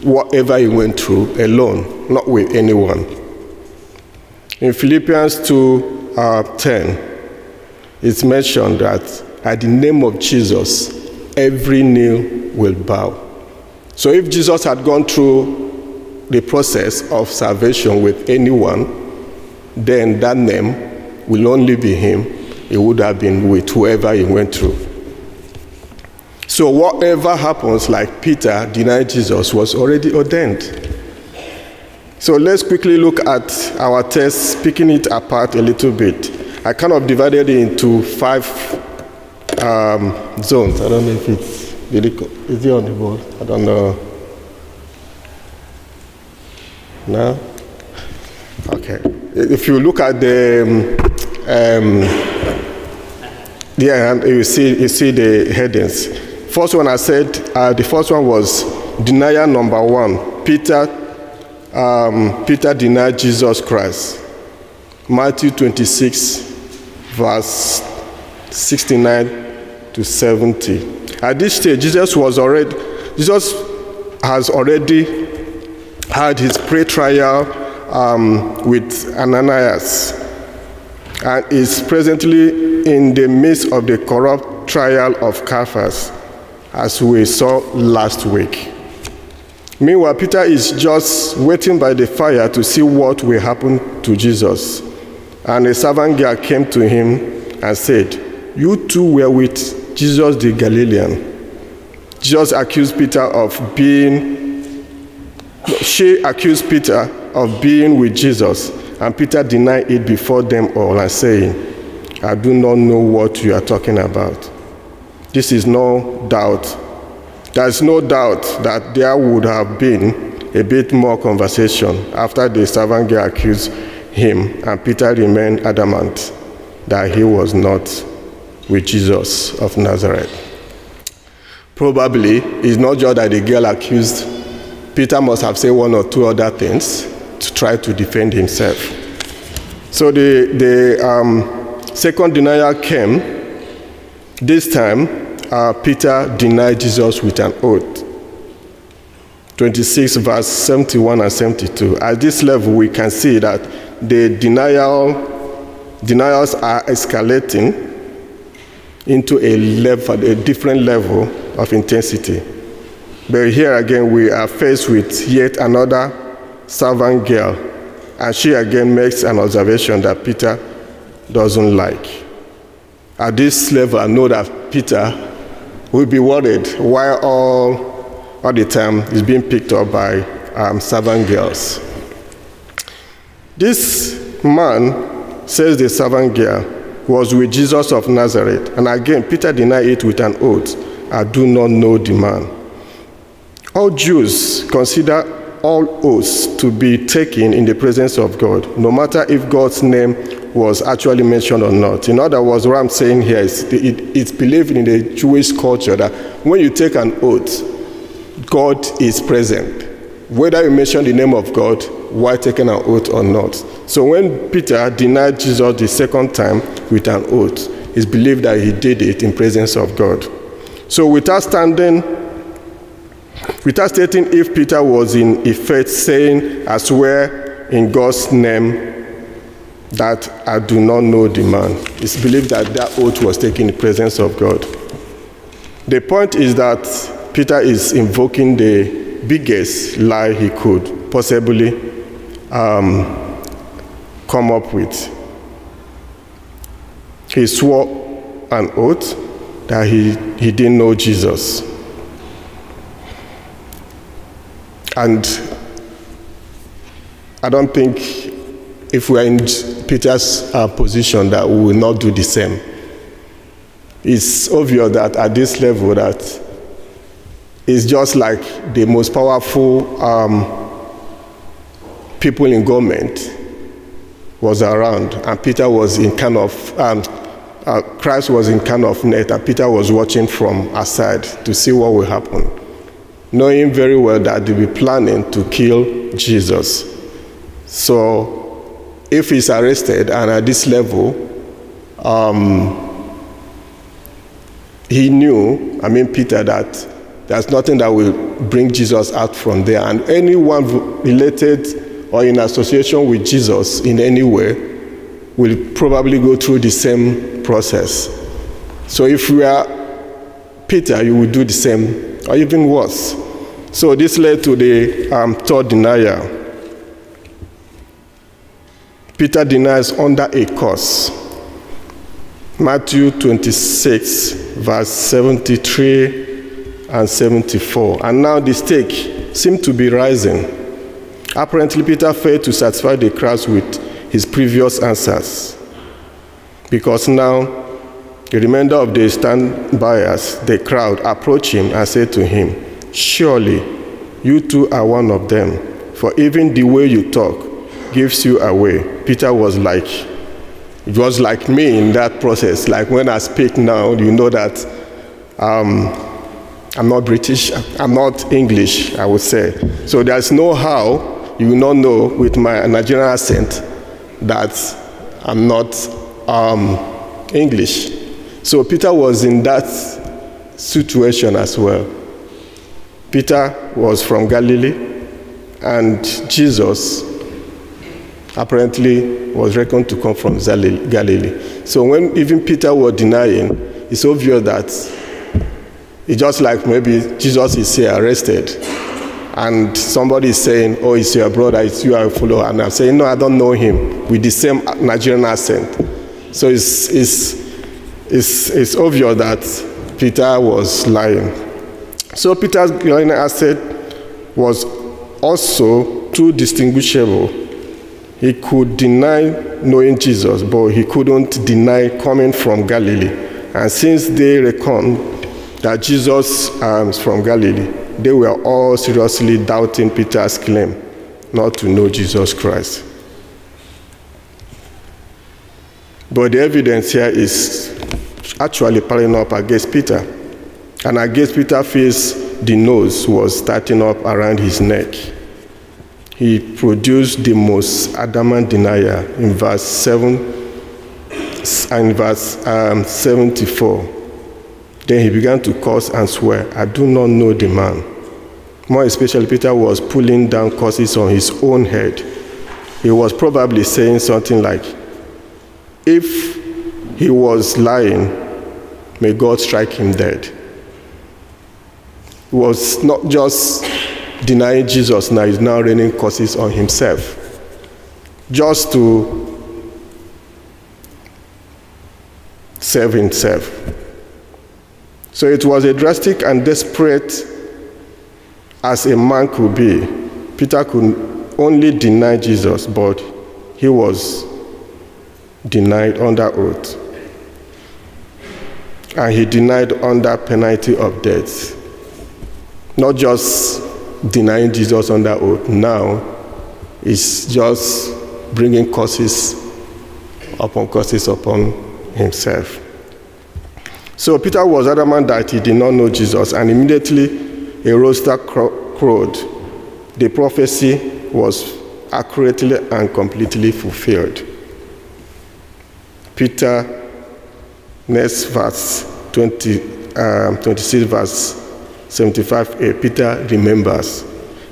whatever 0.02 0.58
he 0.58 0.68
went 0.68 1.00
through 1.00 1.34
alone, 1.44 2.12
not 2.12 2.28
with 2.28 2.56
anyone. 2.56 3.06
In 4.60 4.74
Philippians 4.74 5.48
2 5.48 6.14
uh, 6.18 6.44
10, 6.58 7.14
it's 8.02 8.24
mentioned 8.24 8.80
that 8.80 9.24
at 9.44 9.62
the 9.62 9.68
name 9.68 10.04
of 10.04 10.20
Jesus, 10.20 10.92
every 11.36 11.84
knee 11.84 12.50
will 12.52 12.74
bow. 12.74 13.20
So 13.96 14.10
if 14.10 14.30
Jesus 14.30 14.64
had 14.64 14.84
gone 14.84 15.06
through 15.06 16.26
the 16.30 16.42
process 16.42 17.10
of 17.12 17.28
salvation 17.30 18.02
with 18.02 18.30
anyone, 18.30 19.02
then 19.76 20.20
that 20.22 20.38
name 20.38 20.93
will 21.28 21.48
only 21.48 21.76
be 21.76 21.96
him. 21.96 22.26
It 22.70 22.78
would 22.78 23.00
have 23.00 23.20
been 23.20 23.50
with 23.50 23.70
whoever 23.70 24.14
he 24.14 24.24
went 24.24 24.56
through. 24.56 24.78
So 26.48 26.70
whatever 26.70 27.36
happens, 27.36 27.90
like 27.90 28.22
Peter 28.22 28.70
denied 28.72 29.10
Jesus, 29.10 29.54
was 29.54 29.74
already 29.76 30.14
ordained. 30.14 30.62
So 32.20 32.36
let's 32.36 32.64
quickly 32.64 32.98
look 32.98 33.20
at 33.26 33.76
our 33.80 34.04
text, 34.04 34.64
picking 34.64 34.90
it 34.90 35.08
apart 35.08 35.56
a 35.56 35.62
little 35.62 35.92
bit. 35.92 36.32
I 36.66 36.74
kind 36.74 36.94
of 36.94 37.06
divided 37.08 37.50
it 37.50 37.58
into 37.58 38.02
five 38.02 38.46
um, 39.62 40.14
zones. 40.42 40.80
I 40.80 40.90
don't 40.90 41.06
know 41.06 41.12
if 41.12 41.28
it's 41.28 41.74
really 41.92 42.12
is 42.48 42.66
it 42.66 42.72
on 42.72 42.86
the 42.86 42.92
board? 42.92 43.20
I 43.42 43.46
don't 43.46 43.66
know. 43.66 44.00
No. 47.08 47.40
Okay. 48.70 49.00
If 49.36 49.68
you 49.68 49.80
look 49.80 50.00
at 50.00 50.22
the 50.22 50.98
um, 51.08 51.13
yeah, 53.78 54.24
you 54.26 54.44
see 54.44 54.80
you 54.80 54.88
see 54.88 55.12
the 55.12 55.54
headings. 55.54 56.08
First 56.54 56.76
one 56.76 56.88
I 56.88 56.96
said 56.96 57.52
uh, 57.56 57.74
the 57.74 57.84
first 57.84 58.12
one 58.12 58.26
was 58.26 58.64
denial 59.04 59.48
number 59.48 59.82
one. 59.82 60.44
Peter 60.46 60.88
um, 61.74 62.46
Peter 62.46 62.74
denied 62.74 63.18
Jesus 63.18 63.60
Christ. 63.60 64.22
Matthew 65.10 65.52
26, 65.52 66.38
verse 67.16 67.82
69 68.52 69.92
to 69.94 70.04
70. 70.04 71.18
At 71.22 71.40
this 71.40 71.58
stage, 71.58 71.82
Jesus 71.82 72.16
was 72.16 72.40
already, 72.40 72.76
Jesus 73.18 73.52
has 74.22 74.50
already 74.50 75.04
had 76.10 76.40
his 76.40 76.58
pre-trial 76.58 77.52
um, 77.94 78.56
with 78.70 79.14
Ananias 79.18 80.23
and 81.24 81.52
is 81.52 81.82
presently 81.82 82.50
in 82.86 83.14
the 83.14 83.28
midst 83.28 83.72
of 83.72 83.88
the 83.88 83.98
corrupt 83.98 84.68
trial 84.68 85.16
of 85.24 85.46
Caiaphas, 85.46 86.12
as 86.74 87.02
we 87.02 87.24
saw 87.26 87.60
last 87.74 88.26
week. 88.26 88.70
Meanwhile, 89.80 90.16
Peter 90.16 90.44
is 90.44 90.72
just 90.74 91.38
waiting 91.38 91.80
by 91.80 91.94
the 91.94 92.08
fire 92.08 92.48
to 92.50 92.64
see 92.64 92.82
what 92.82 93.24
will 93.24 93.40
happen 93.40 94.02
to 94.04 94.16
Jesus. 94.16 94.82
And 95.46 95.68
a 95.68 95.74
servant 95.74 96.18
girl 96.18 96.36
came 96.36 96.70
to 96.72 96.88
him 96.88 97.62
and 97.64 97.78
said, 97.78 98.14
You 98.56 98.88
too 98.88 99.14
were 99.14 99.30
with 99.30 99.96
Jesus 99.96 100.42
the 100.42 100.54
Galilean. 100.54 101.32
Jesus 102.20 102.52
accused 102.54 102.98
Peter 102.98 103.24
of 103.24 103.76
being, 103.76 104.86
she 105.82 106.22
accused 106.22 106.70
Peter 106.70 107.02
of 107.34 107.62
being 107.62 108.00
with 108.00 108.16
Jesus, 108.16 108.70
and 109.04 109.18
Peter 109.18 109.44
denied 109.44 109.92
it 109.92 110.08
before 110.08 110.42
them 110.42 110.78
all 110.78 110.98
and 110.98 111.12
saying, 111.12 111.52
I 112.24 112.36
do 112.36 112.54
not 112.54 112.78
know 112.78 113.00
what 113.00 113.44
you 113.44 113.54
are 113.54 113.60
talking 113.60 113.98
about. 113.98 114.50
This 115.34 115.52
is 115.52 115.66
no 115.66 116.26
doubt. 116.30 116.64
There 117.54 117.68
is 117.68 117.82
no 117.82 118.00
doubt 118.00 118.44
that 118.64 118.96
there 118.96 119.18
would 119.18 119.44
have 119.44 119.78
been 119.78 120.56
a 120.56 120.64
bit 120.64 120.94
more 120.94 121.18
conversation 121.18 122.14
after 122.14 122.48
the 122.48 122.66
servant 122.66 123.10
girl 123.10 123.26
accused 123.26 123.74
him, 124.14 124.64
and 124.66 124.86
Peter 124.86 125.14
remained 125.14 125.60
adamant 125.66 126.32
that 126.88 127.14
he 127.14 127.26
was 127.26 127.54
not 127.54 127.82
with 128.70 128.86
Jesus 128.86 129.60
of 129.60 129.76
Nazareth. 129.76 130.32
Probably 131.76 132.38
it's 132.38 132.78
not 132.78 133.00
just 133.00 133.18
that 133.18 133.32
the 133.32 133.42
girl 133.42 133.66
accused, 133.66 134.26
Peter 134.96 135.20
must 135.20 135.42
have 135.42 135.58
said 135.58 135.72
one 135.72 135.94
or 135.94 136.08
two 136.08 136.26
other 136.26 136.50
things 136.52 137.13
to 137.48 137.54
try 137.54 137.78
to 137.78 137.94
defend 137.94 138.34
himself. 138.34 138.78
So 139.92 140.12
the, 140.12 140.52
the 140.58 141.08
um, 141.08 141.82
second 141.96 142.34
denial 142.34 142.74
came. 142.76 143.20
This 144.38 144.74
time, 144.74 145.38
uh, 145.52 145.74
Peter 145.74 146.36
denied 146.38 146.80
Jesus 146.80 147.22
with 147.22 147.40
an 147.40 147.54
oath. 147.62 148.04
26 149.58 150.16
verse 150.18 150.48
71 150.48 151.22
and 151.22 151.32
72. 151.32 151.98
At 152.00 152.20
this 152.20 152.42
level, 152.42 152.74
we 152.74 152.90
can 152.90 153.12
see 153.12 153.38
that 153.40 153.62
the 154.02 154.36
denial, 154.38 155.14
denials 156.04 156.56
are 156.56 156.84
escalating 156.86 157.92
into 159.06 159.38
a 159.40 159.58
level, 159.58 160.16
a 160.26 160.36
different 160.36 160.82
level 160.82 161.24
of 161.60 161.72
intensity. 161.72 162.42
But 163.30 163.52
here 163.54 163.76
again, 163.76 164.12
we 164.12 164.32
are 164.32 164.48
faced 164.48 164.90
with 164.90 165.30
yet 165.30 165.58
another 165.58 166.23
servant 166.68 167.28
girl, 167.28 167.56
and 168.20 168.36
she 168.36 168.54
again 168.54 168.94
makes 168.94 169.24
an 169.24 169.40
observation 169.40 170.02
that 170.02 170.24
Peter 170.24 170.60
doesn't 171.32 171.76
like. 171.76 172.24
At 173.20 173.38
this 173.38 173.72
level, 173.72 174.00
I 174.00 174.08
know 174.08 174.28
that 174.28 174.72
Peter 174.72 175.32
will 175.92 176.06
be 176.06 176.20
worried 176.20 176.68
while 176.80 177.20
all, 177.24 178.40
all 178.44 178.54
the 178.54 178.66
time 178.66 179.00
is 179.14 179.22
being 179.22 179.44
picked 179.44 179.72
up 179.72 179.92
by 179.92 180.22
um, 180.56 180.80
servant 180.80 181.28
girls. 181.28 181.80
This 183.56 184.44
man 184.44 185.48
says 185.48 185.78
the 185.78 185.90
servant 185.90 186.36
girl 186.36 186.66
was 187.08 187.36
with 187.36 187.52
Jesus 187.52 187.92
of 187.92 188.08
Nazareth. 188.08 188.76
And 188.78 188.88
again, 188.88 189.24
Peter 189.24 189.54
denied 189.54 189.86
it 189.86 190.04
with 190.04 190.20
an 190.20 190.36
oath 190.38 190.76
I 191.14 191.24
do 191.24 191.46
not 191.46 191.70
know 191.70 192.00
the 192.00 192.12
man. 192.12 192.50
All 193.76 193.92
Jews 193.92 194.68
consider 194.72 195.43
all 195.64 196.06
oaths 196.06 196.46
to 196.58 196.70
be 196.70 197.06
taken 197.08 197.54
in 197.54 197.64
the 197.64 197.74
presence 197.74 198.18
of 198.18 198.38
God, 198.38 198.78
no 198.78 198.92
matter 198.92 199.26
if 199.32 199.50
God's 199.50 199.82
name 199.82 200.14
was 200.54 200.82
actually 200.82 201.24
mentioned 201.24 201.64
or 201.64 201.72
not. 201.72 202.10
In 202.10 202.20
other 202.20 202.44
words, 202.44 202.68
what 202.68 202.76
I'm 202.76 202.90
saying 202.90 203.22
here 203.22 203.40
is 203.40 203.64
it, 203.72 204.00
it's 204.16 204.32
believed 204.32 204.72
in 204.72 204.84
the 204.84 205.16
Jewish 205.16 205.54
culture 205.54 205.96
that 205.96 206.12
when 206.46 206.60
you 206.60 206.70
take 206.70 206.96
an 206.96 207.18
oath, 207.22 207.64
God 208.48 208.86
is 209.02 209.22
present. 209.22 209.90
Whether 210.30 210.64
you 210.64 210.72
mention 210.72 211.06
the 211.06 211.14
name 211.14 211.34
of 211.34 211.54
God 211.54 211.82
while 212.12 212.38
taking 212.38 212.68
an 212.68 212.82
oath 212.86 213.10
or 213.10 213.24
not. 213.24 213.56
So 213.88 214.04
when 214.04 214.50
Peter 214.50 214.90
denied 214.90 215.40
Jesus 215.40 215.80
the 215.80 215.88
second 215.88 216.36
time 216.36 216.60
with 216.90 217.08
an 217.08 217.24
oath, 217.30 217.70
it's 217.96 218.06
believed 218.06 218.44
that 218.44 218.60
he 218.60 218.74
did 218.74 219.02
it 219.02 219.24
in 219.24 219.32
presence 219.32 219.78
of 219.78 219.96
God. 219.96 220.28
So 220.90 221.08
without 221.08 221.44
standing, 221.44 222.02
without 223.66 223.90
stating 223.90 224.34
if 224.34 224.54
Peter 224.54 224.82
was 224.84 225.16
in 225.16 225.46
effect 225.48 225.90
saying, 225.90 226.68
I 226.68 226.78
swear 226.78 227.68
in 227.68 227.92
God's 227.92 228.32
name, 228.32 228.92
that 229.92 230.30
I 230.48 230.60
do 230.60 230.80
not 230.80 231.02
know 231.02 231.28
the 231.28 231.44
man. 231.44 231.72
It's 231.98 232.22
believed 232.22 232.50
that 232.50 232.74
that 232.74 232.98
oath 232.98 233.24
was 233.24 233.38
taken 233.38 233.70
in 233.70 233.76
the 233.76 233.80
presence 233.80 234.20
of 234.20 234.38
God. 234.38 234.66
The 235.88 236.02
point 236.02 236.36
is 236.36 236.56
that 236.56 237.32
Peter 237.34 237.60
is 237.60 237.94
invoking 237.94 238.58
the 238.58 239.22
biggest 239.28 239.98
lie 239.98 240.34
he 240.34 240.50
could 240.50 241.12
possibly 241.12 241.70
um, 242.52 243.44
come 244.28 244.52
up 244.52 244.74
with. 244.74 245.10
He 247.30 247.46
swore 247.48 247.86
an 248.52 248.72
oath 248.76 249.16
that 249.68 249.88
he, 249.88 250.16
he 250.38 250.52
didn't 250.52 250.78
know 250.78 250.94
Jesus. 250.96 251.73
And 254.96 255.26
I 257.42 257.50
don't 257.50 257.74
think 257.74 257.98
if 258.94 259.10
we're 259.10 259.26
in 259.26 259.40
Peter's 259.88 260.52
uh, 260.54 260.68
position 260.68 261.30
that 261.32 261.48
we 261.48 261.56
will 261.56 261.74
not 261.74 262.00
do 262.00 262.12
the 262.12 262.24
same. 262.24 262.60
It's 264.04 264.52
obvious 264.52 264.92
that 264.94 265.16
at 265.16 265.34
this 265.34 265.60
level 265.60 265.96
that 265.96 266.42
it's 267.66 267.86
just 267.86 268.16
like 268.16 268.42
the 268.74 268.86
most 268.86 269.14
powerful 269.14 270.02
um, 270.02 270.44
people 272.20 272.46
in 272.46 272.66
government 272.66 273.36
was 274.42 274.62
around, 274.62 275.14
and 275.14 275.42
Peter 275.42 275.70
was 275.70 275.98
in 275.98 276.16
kind 276.18 276.36
of 276.36 276.80
um, 276.80 277.02
uh, 277.66 277.82
Christ 278.00 278.30
was 278.30 278.50
in 278.50 278.60
kind 278.60 278.84
of 278.84 279.04
net, 279.06 279.32
and 279.32 279.46
Peter 279.46 279.70
was 279.70 279.92
watching 279.92 280.28
from 280.28 280.68
aside 280.76 281.24
to 281.46 281.54
see 281.54 281.72
what 281.72 281.94
will 281.94 282.06
happen, 282.06 282.52
knowing 283.34 283.74
very 283.74 283.98
well 283.98 284.20
that 284.20 284.46
they 284.46 284.54
be 284.54 284.72
planning 284.72 285.30
to 285.32 285.44
kill 285.50 286.14
Jesus. 286.14 286.90
So, 287.66 288.96
if 289.12 289.30
he's 289.30 289.50
arrested 289.50 290.10
and 290.10 290.32
at 290.32 290.46
this 290.46 290.68
level, 290.68 291.20
um, 292.00 292.80
he 294.90 295.10
knew, 295.10 295.80
I 295.82 295.90
mean, 295.90 296.14
Peter, 296.14 296.44
that 296.44 296.88
there's 297.28 297.50
nothing 297.50 297.80
that 297.80 297.88
will 297.88 298.14
bring 298.50 298.72
Jesus 298.72 299.12
out 299.14 299.36
from 299.36 299.64
there. 299.66 299.82
And 299.82 300.02
anyone 300.04 301.02
related 301.02 302.12
or 302.12 302.24
in 302.26 302.40
association 302.40 303.10
with 303.10 303.26
Jesus 303.26 303.80
in 303.82 304.00
any 304.00 304.22
way 304.24 304.54
will 305.36 305.74
probably 305.74 306.20
go 306.20 306.36
through 306.36 306.60
the 306.60 306.70
same 306.70 307.42
process. 307.44 308.08
So 308.88 309.06
if 309.06 309.30
we 309.30 309.44
are 309.44 309.66
Peter, 310.68 311.04
you 311.04 311.16
will 311.16 311.32
do 311.32 311.44
the 311.44 311.54
same, 311.54 312.13
or 312.28 312.36
even 312.36 312.70
worse. 312.70 313.16
So 313.72 313.96
this 313.96 314.18
led 314.18 314.44
to 314.44 314.56
the 314.56 315.12
um, 315.12 315.36
third 315.36 315.68
denial. 315.70 316.42
Peter 319.18 319.46
denies 319.46 319.92
under 319.92 320.30
a 320.32 320.46
curse. 320.58 321.12
Matthew 322.60 323.12
26, 323.12 324.32
verse 324.58 324.90
73 324.90 326.86
and 326.90 327.10
74. 327.10 328.06
And 328.06 328.22
now 328.22 328.40
the 328.40 328.54
stake 328.54 329.36
seemed 329.36 329.64
to 329.64 329.74
be 329.74 329.90
rising. 329.90 330.62
Apparently, 331.36 331.82
Peter 331.84 332.14
failed 332.14 332.44
to 332.44 332.54
satisfy 332.54 332.96
the 332.96 333.10
crowds 333.10 333.48
with 333.48 333.76
his 334.12 334.26
previous 334.26 334.82
answers. 334.82 335.58
Because 336.70 337.08
now 337.08 337.63
the 338.34 338.40
remainder 338.40 338.78
of 338.78 338.96
the 338.96 339.08
stand 339.12 339.80
buyers, 339.80 340.40
the 340.40 340.58
crowd, 340.58 341.00
approached 341.02 341.52
him 341.52 341.68
and 341.68 341.88
said 341.88 342.12
to 342.14 342.26
him, 342.26 342.66
Surely 342.92 343.62
you 344.24 344.40
too 344.40 344.68
are 344.72 344.84
one 344.84 345.12
of 345.12 345.30
them, 345.30 345.56
for 345.94 346.20
even 346.20 346.52
the 346.56 346.64
way 346.64 346.88
you 346.88 347.12
talk 347.12 347.38
gives 347.94 348.26
you 348.26 348.40
away. 348.40 349.04
Peter 349.06 349.32
was 349.32 349.60
like, 349.60 349.86
it 349.86 350.98
was 350.98 351.20
like 351.20 351.48
me 351.48 351.78
in 351.78 351.92
that 351.92 352.20
process. 352.20 352.68
Like 352.68 352.90
when 352.90 353.08
I 353.08 353.20
speak 353.20 353.56
now, 353.56 353.92
you 353.92 354.12
know 354.12 354.32
that 354.32 354.66
um, 355.38 355.90
I'm 356.76 356.90
not 356.90 357.06
British, 357.06 357.52
I'm 357.80 357.94
not 357.94 358.34
English, 358.34 358.96
I 358.96 359.06
would 359.06 359.22
say. 359.22 359.54
So 359.86 360.02
there's 360.02 360.32
no 360.32 360.56
how 360.56 361.36
you 361.38 361.50
will 361.50 361.56
not 361.58 361.76
know 361.76 362.08
with 362.08 362.36
my 362.38 362.66
Nigerian 362.66 363.08
accent 363.08 363.62
that 364.24 364.58
I'm 365.24 365.48
not 365.48 365.76
um, 366.28 366.80
English. 367.32 368.03
So 368.44 368.64
Peter 368.64 368.94
was 368.94 369.24
in 369.24 369.42
that 369.44 369.68
situation 370.58 371.36
as 371.36 371.58
well. 371.58 371.90
Peter 373.10 373.72
was 373.76 374.04
from 374.04 374.28
Galilee, 374.28 375.08
and 375.62 376.04
Jesus 376.30 377.04
apparently 378.36 379.32
was 379.32 379.56
reckoned 379.56 379.88
to 379.90 380.02
come 380.02 380.16
from 380.16 380.38
Galilee. 380.40 381.66
So 381.66 381.84
when 381.84 382.16
even 382.18 382.42
Peter 382.42 382.74
was 382.74 382.94
denying, 382.94 383.52
it's 383.90 384.06
obvious 384.06 384.44
that 384.44 384.66
it's 386.08 386.20
just 386.20 386.42
like 386.42 386.66
maybe 386.68 387.16
Jesus 387.18 387.56
is 387.56 387.76
here 387.76 387.94
arrested 387.94 388.50
and 389.36 389.76
somebody 389.78 390.30
is 390.30 390.42
saying, 390.42 390.78
Oh, 390.82 390.94
it's 390.94 391.16
your 391.16 391.30
brother, 391.30 391.62
it's 391.62 391.84
you 391.84 391.96
are 391.96 392.06
a 392.06 392.10
follower. 392.10 392.50
And 392.50 392.62
I'm 392.62 392.70
saying, 392.72 392.98
No, 392.98 393.06
I 393.06 393.16
don't 393.16 393.38
know 393.38 393.52
him 393.52 394.08
with 394.10 394.22
the 394.22 394.30
same 394.30 394.64
Nigerian 394.86 395.26
accent. 395.26 395.74
So 396.36 396.50
it's, 396.50 396.90
it's, 396.90 397.43
it's, 398.14 398.52
it's 398.52 398.76
obvious 398.76 399.18
that 399.18 399.98
Peter 399.98 400.40
was 400.40 400.86
lying. 400.86 401.34
So 402.14 402.36
Peter's 402.36 402.72
lying 402.84 403.10
accent 403.10 403.60
was 404.36 404.64
also 405.20 406.12
too 406.12 406.32
distinguishable. 406.32 407.28
He 408.20 408.34
could 408.34 408.78
deny 408.78 409.32
knowing 409.64 409.98
Jesus, 409.98 410.44
but 410.44 410.68
he 410.68 410.84
couldn't 410.84 411.44
deny 411.46 411.90
coming 411.90 412.32
from 412.32 412.68
Galilee. 412.68 413.10
And 413.56 413.72
since 413.72 414.08
they 414.10 414.38
reckon 414.38 415.22
that 415.62 415.82
Jesus 415.82 416.50
um, 416.62 416.90
is 416.90 417.00
from 417.00 417.24
Galilee, 417.24 417.66
they 417.98 418.12
were 418.12 418.40
all 418.44 418.78
seriously 418.78 419.44
doubting 419.44 419.90
Peter's 419.90 420.38
claim 420.38 420.80
not 421.34 421.58
to 421.58 421.68
know 421.68 421.90
Jesus 421.90 422.32
Christ. 422.32 422.86
But 426.12 426.34
the 426.34 426.42
evidence 426.42 426.92
here 426.92 427.10
is 427.10 427.83
actually 428.40 428.82
piling 428.82 429.16
up 429.16 429.32
against 429.32 429.72
Peter. 429.72 430.00
And 430.86 430.98
against 430.98 431.36
Peter 431.36 431.64
feels 431.64 432.14
the 432.42 432.56
nose 432.56 433.08
was 433.08 433.40
starting 433.40 433.82
up 433.82 433.98
around 434.06 434.40
his 434.40 434.60
neck. 434.60 434.94
He 436.16 436.56
produced 436.56 437.24
the 437.24 437.34
most 437.34 437.96
adamant 437.96 438.50
denial 438.50 439.06
in 439.16 439.34
verse 439.34 439.64
7 439.64 440.16
and 441.72 441.96
verse 441.96 442.46
um, 442.46 442.84
74. 442.84 444.02
Then 444.88 445.02
he 445.02 445.10
began 445.10 445.42
to 445.44 445.54
curse 445.62 445.90
and 445.90 446.10
swear, 446.10 446.56
I 446.58 446.66
do 446.66 446.86
not 446.86 447.08
know 447.08 447.34
the 447.34 447.48
man. 447.48 447.84
More 448.70 448.84
especially, 448.84 449.26
Peter 449.26 449.54
was 449.54 449.82
pulling 449.82 450.30
down 450.30 450.58
curses 450.58 450.96
on 450.96 451.10
his 451.10 451.32
own 451.44 451.66
head. 451.66 452.00
He 452.82 452.92
was 452.92 453.12
probably 453.12 453.64
saying 453.64 454.00
something 454.00 454.42
like, 454.42 454.64
If 455.86 456.43
he 456.98 457.10
was 457.10 457.58
lying, 457.58 458.10
may 459.00 459.14
God 459.14 459.40
strike 459.40 459.72
him 459.72 459.92
dead. 459.92 460.26
He 462.30 462.36
was 462.36 462.84
not 462.84 463.08
just 463.08 463.64
denying 464.26 464.68
Jesus 464.68 465.12
now, 465.12 465.26
he's 465.26 465.40
now 465.40 465.60
raining 465.60 465.92
curses 465.92 466.36
on 466.36 466.52
himself. 466.52 467.20
Just 468.32 468.72
to 468.74 469.20
save 472.60 472.94
himself. 472.94 473.52
So 475.12 475.28
it 475.28 475.46
was 475.46 475.64
a 475.66 475.74
drastic 475.74 476.24
and 476.24 476.44
desperate 476.44 477.14
as 478.64 478.86
a 478.86 478.98
man 478.98 479.28
could 479.28 479.54
be. 479.54 479.86
Peter 480.38 480.64
could 480.64 481.36
only 481.38 481.78
deny 481.78 482.18
Jesus, 482.18 482.66
but 482.66 483.02
he 483.58 483.68
was 483.68 484.24
denied 485.48 486.00
under 486.00 486.34
oath. 486.34 486.83
And 488.96 489.14
he 489.14 489.26
denied 489.26 489.74
under 489.84 490.16
penalty 490.18 490.78
of 490.78 491.02
death. 491.02 491.60
Not 492.78 492.96
just 492.96 493.62
denying 494.12 494.52
Jesus 494.54 494.90
under 494.90 495.12
oath, 495.14 495.48
now 495.50 496.02
it's 496.82 497.26
just 497.26 497.94
bringing 498.36 498.72
curses 498.72 499.36
upon 500.40 500.68
curses 500.68 501.08
upon 501.08 501.52
himself. 501.94 502.60
So 503.96 504.18
Peter 504.20 504.46
was 504.46 504.68
adamant 504.68 505.08
that 505.08 505.32
he 505.32 505.40
did 505.40 505.56
not 505.56 505.72
know 505.72 505.90
Jesus, 505.90 506.34
and 506.34 506.50
immediately 506.50 507.64
a 507.70 507.78
rooster 507.78 508.18
crowed. 508.18 509.16
The 509.98 510.10
prophecy 510.10 511.08
was 511.14 511.54
accurately 511.92 512.58
and 512.72 512.94
completely 512.94 513.52
fulfilled. 513.52 514.24
Peter, 516.16 516.83
next 517.88 518.26
verse 518.26 518.90
20, 519.12 519.96
um, 519.96 520.38
26, 520.38 520.84
verse 520.86 521.34
75a, 521.90 522.82
Peter 522.82 523.28
remembers. 523.30 524.04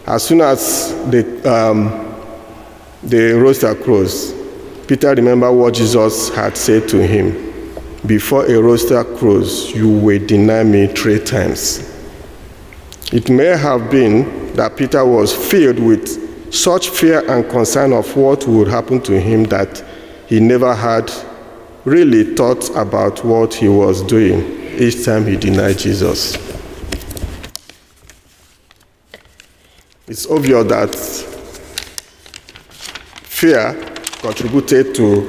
As 0.06 0.24
soon 0.24 0.42
as 0.42 0.94
the, 1.10 1.42
um, 1.52 2.16
the 3.04 3.34
rooster 3.34 3.74
crows, 3.76 4.34
Peter 4.88 5.10
remembered 5.16 5.54
what 5.54 5.74
Jesus 5.74 6.30
had 6.30 6.58
said 6.58 6.88
to 6.90 7.06
him 7.06 7.50
Before 8.06 8.46
a 8.46 8.62
rooster 8.62 9.04
crows, 9.04 9.72
you 9.74 9.88
will 9.90 10.26
deny 10.26 10.64
me 10.64 10.88
three 10.88 11.20
times. 11.20 11.88
It 13.12 13.30
may 13.30 13.58
have 13.58 13.90
been 13.90 14.54
that 14.54 14.76
Peter 14.76 15.06
was 15.06 15.34
filled 15.34 15.80
with 15.80 16.54
such 16.54 16.90
fear 16.90 17.26
and 17.30 17.50
concern 17.50 17.94
of 17.94 18.16
what 18.16 18.46
would 18.48 18.68
happen 18.68 19.02
to 19.02 19.20
him 19.20 19.46
that 19.46 19.84
he 20.28 20.40
never 20.40 20.74
had 20.74 21.12
really 21.86 22.36
thought 22.36 22.70
about 22.76 23.24
what 23.26 23.54
he 23.54 23.68
was 23.68 24.02
doing 24.04 24.40
each 24.80 25.04
time 25.04 25.26
he 25.26 25.36
denied 25.36 25.78
Jesus. 25.78 26.36
It's 30.08 30.30
obvious 30.30 30.68
that 30.68 30.96
fear 33.24 33.74
contributed 34.20 34.94
to 34.96 35.22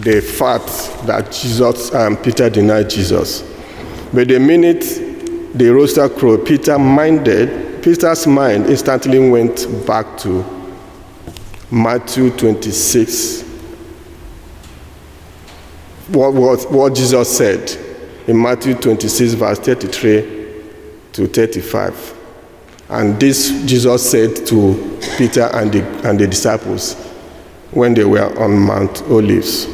the 0.00 0.20
fact 0.20 0.66
that 1.06 1.30
Jesus 1.32 1.94
um, 1.94 2.16
Peter 2.16 2.50
denied 2.50 2.90
Jesus. 2.90 3.42
But 4.12 4.28
the 4.28 4.38
minute 4.38 4.82
the 5.54 5.72
rooster 5.72 6.08
crowed, 6.08 6.44
Peter 6.44 6.78
minded, 6.78 7.82
Peter's 7.82 8.26
mind 8.26 8.66
instantly 8.66 9.30
went 9.30 9.66
back 9.86 10.18
to 10.18 10.44
Matthew 11.70 12.30
26. 12.30 13.53
What, 16.08 16.34
what, 16.34 16.70
what 16.70 16.94
Jesus 16.94 17.36
said 17.36 17.70
in 18.26 18.40
Matthew 18.40 18.74
26, 18.74 19.34
verse 19.34 19.58
33 19.58 20.62
to 21.12 21.26
35. 21.26 22.20
And 22.90 23.18
this 23.18 23.64
Jesus 23.64 24.10
said 24.10 24.46
to 24.46 25.00
Peter 25.16 25.48
and 25.54 25.72
the, 25.72 26.08
and 26.08 26.18
the 26.18 26.26
disciples 26.26 26.94
when 27.70 27.94
they 27.94 28.04
were 28.04 28.38
on 28.38 28.58
Mount 28.58 29.02
Olives. 29.04 29.66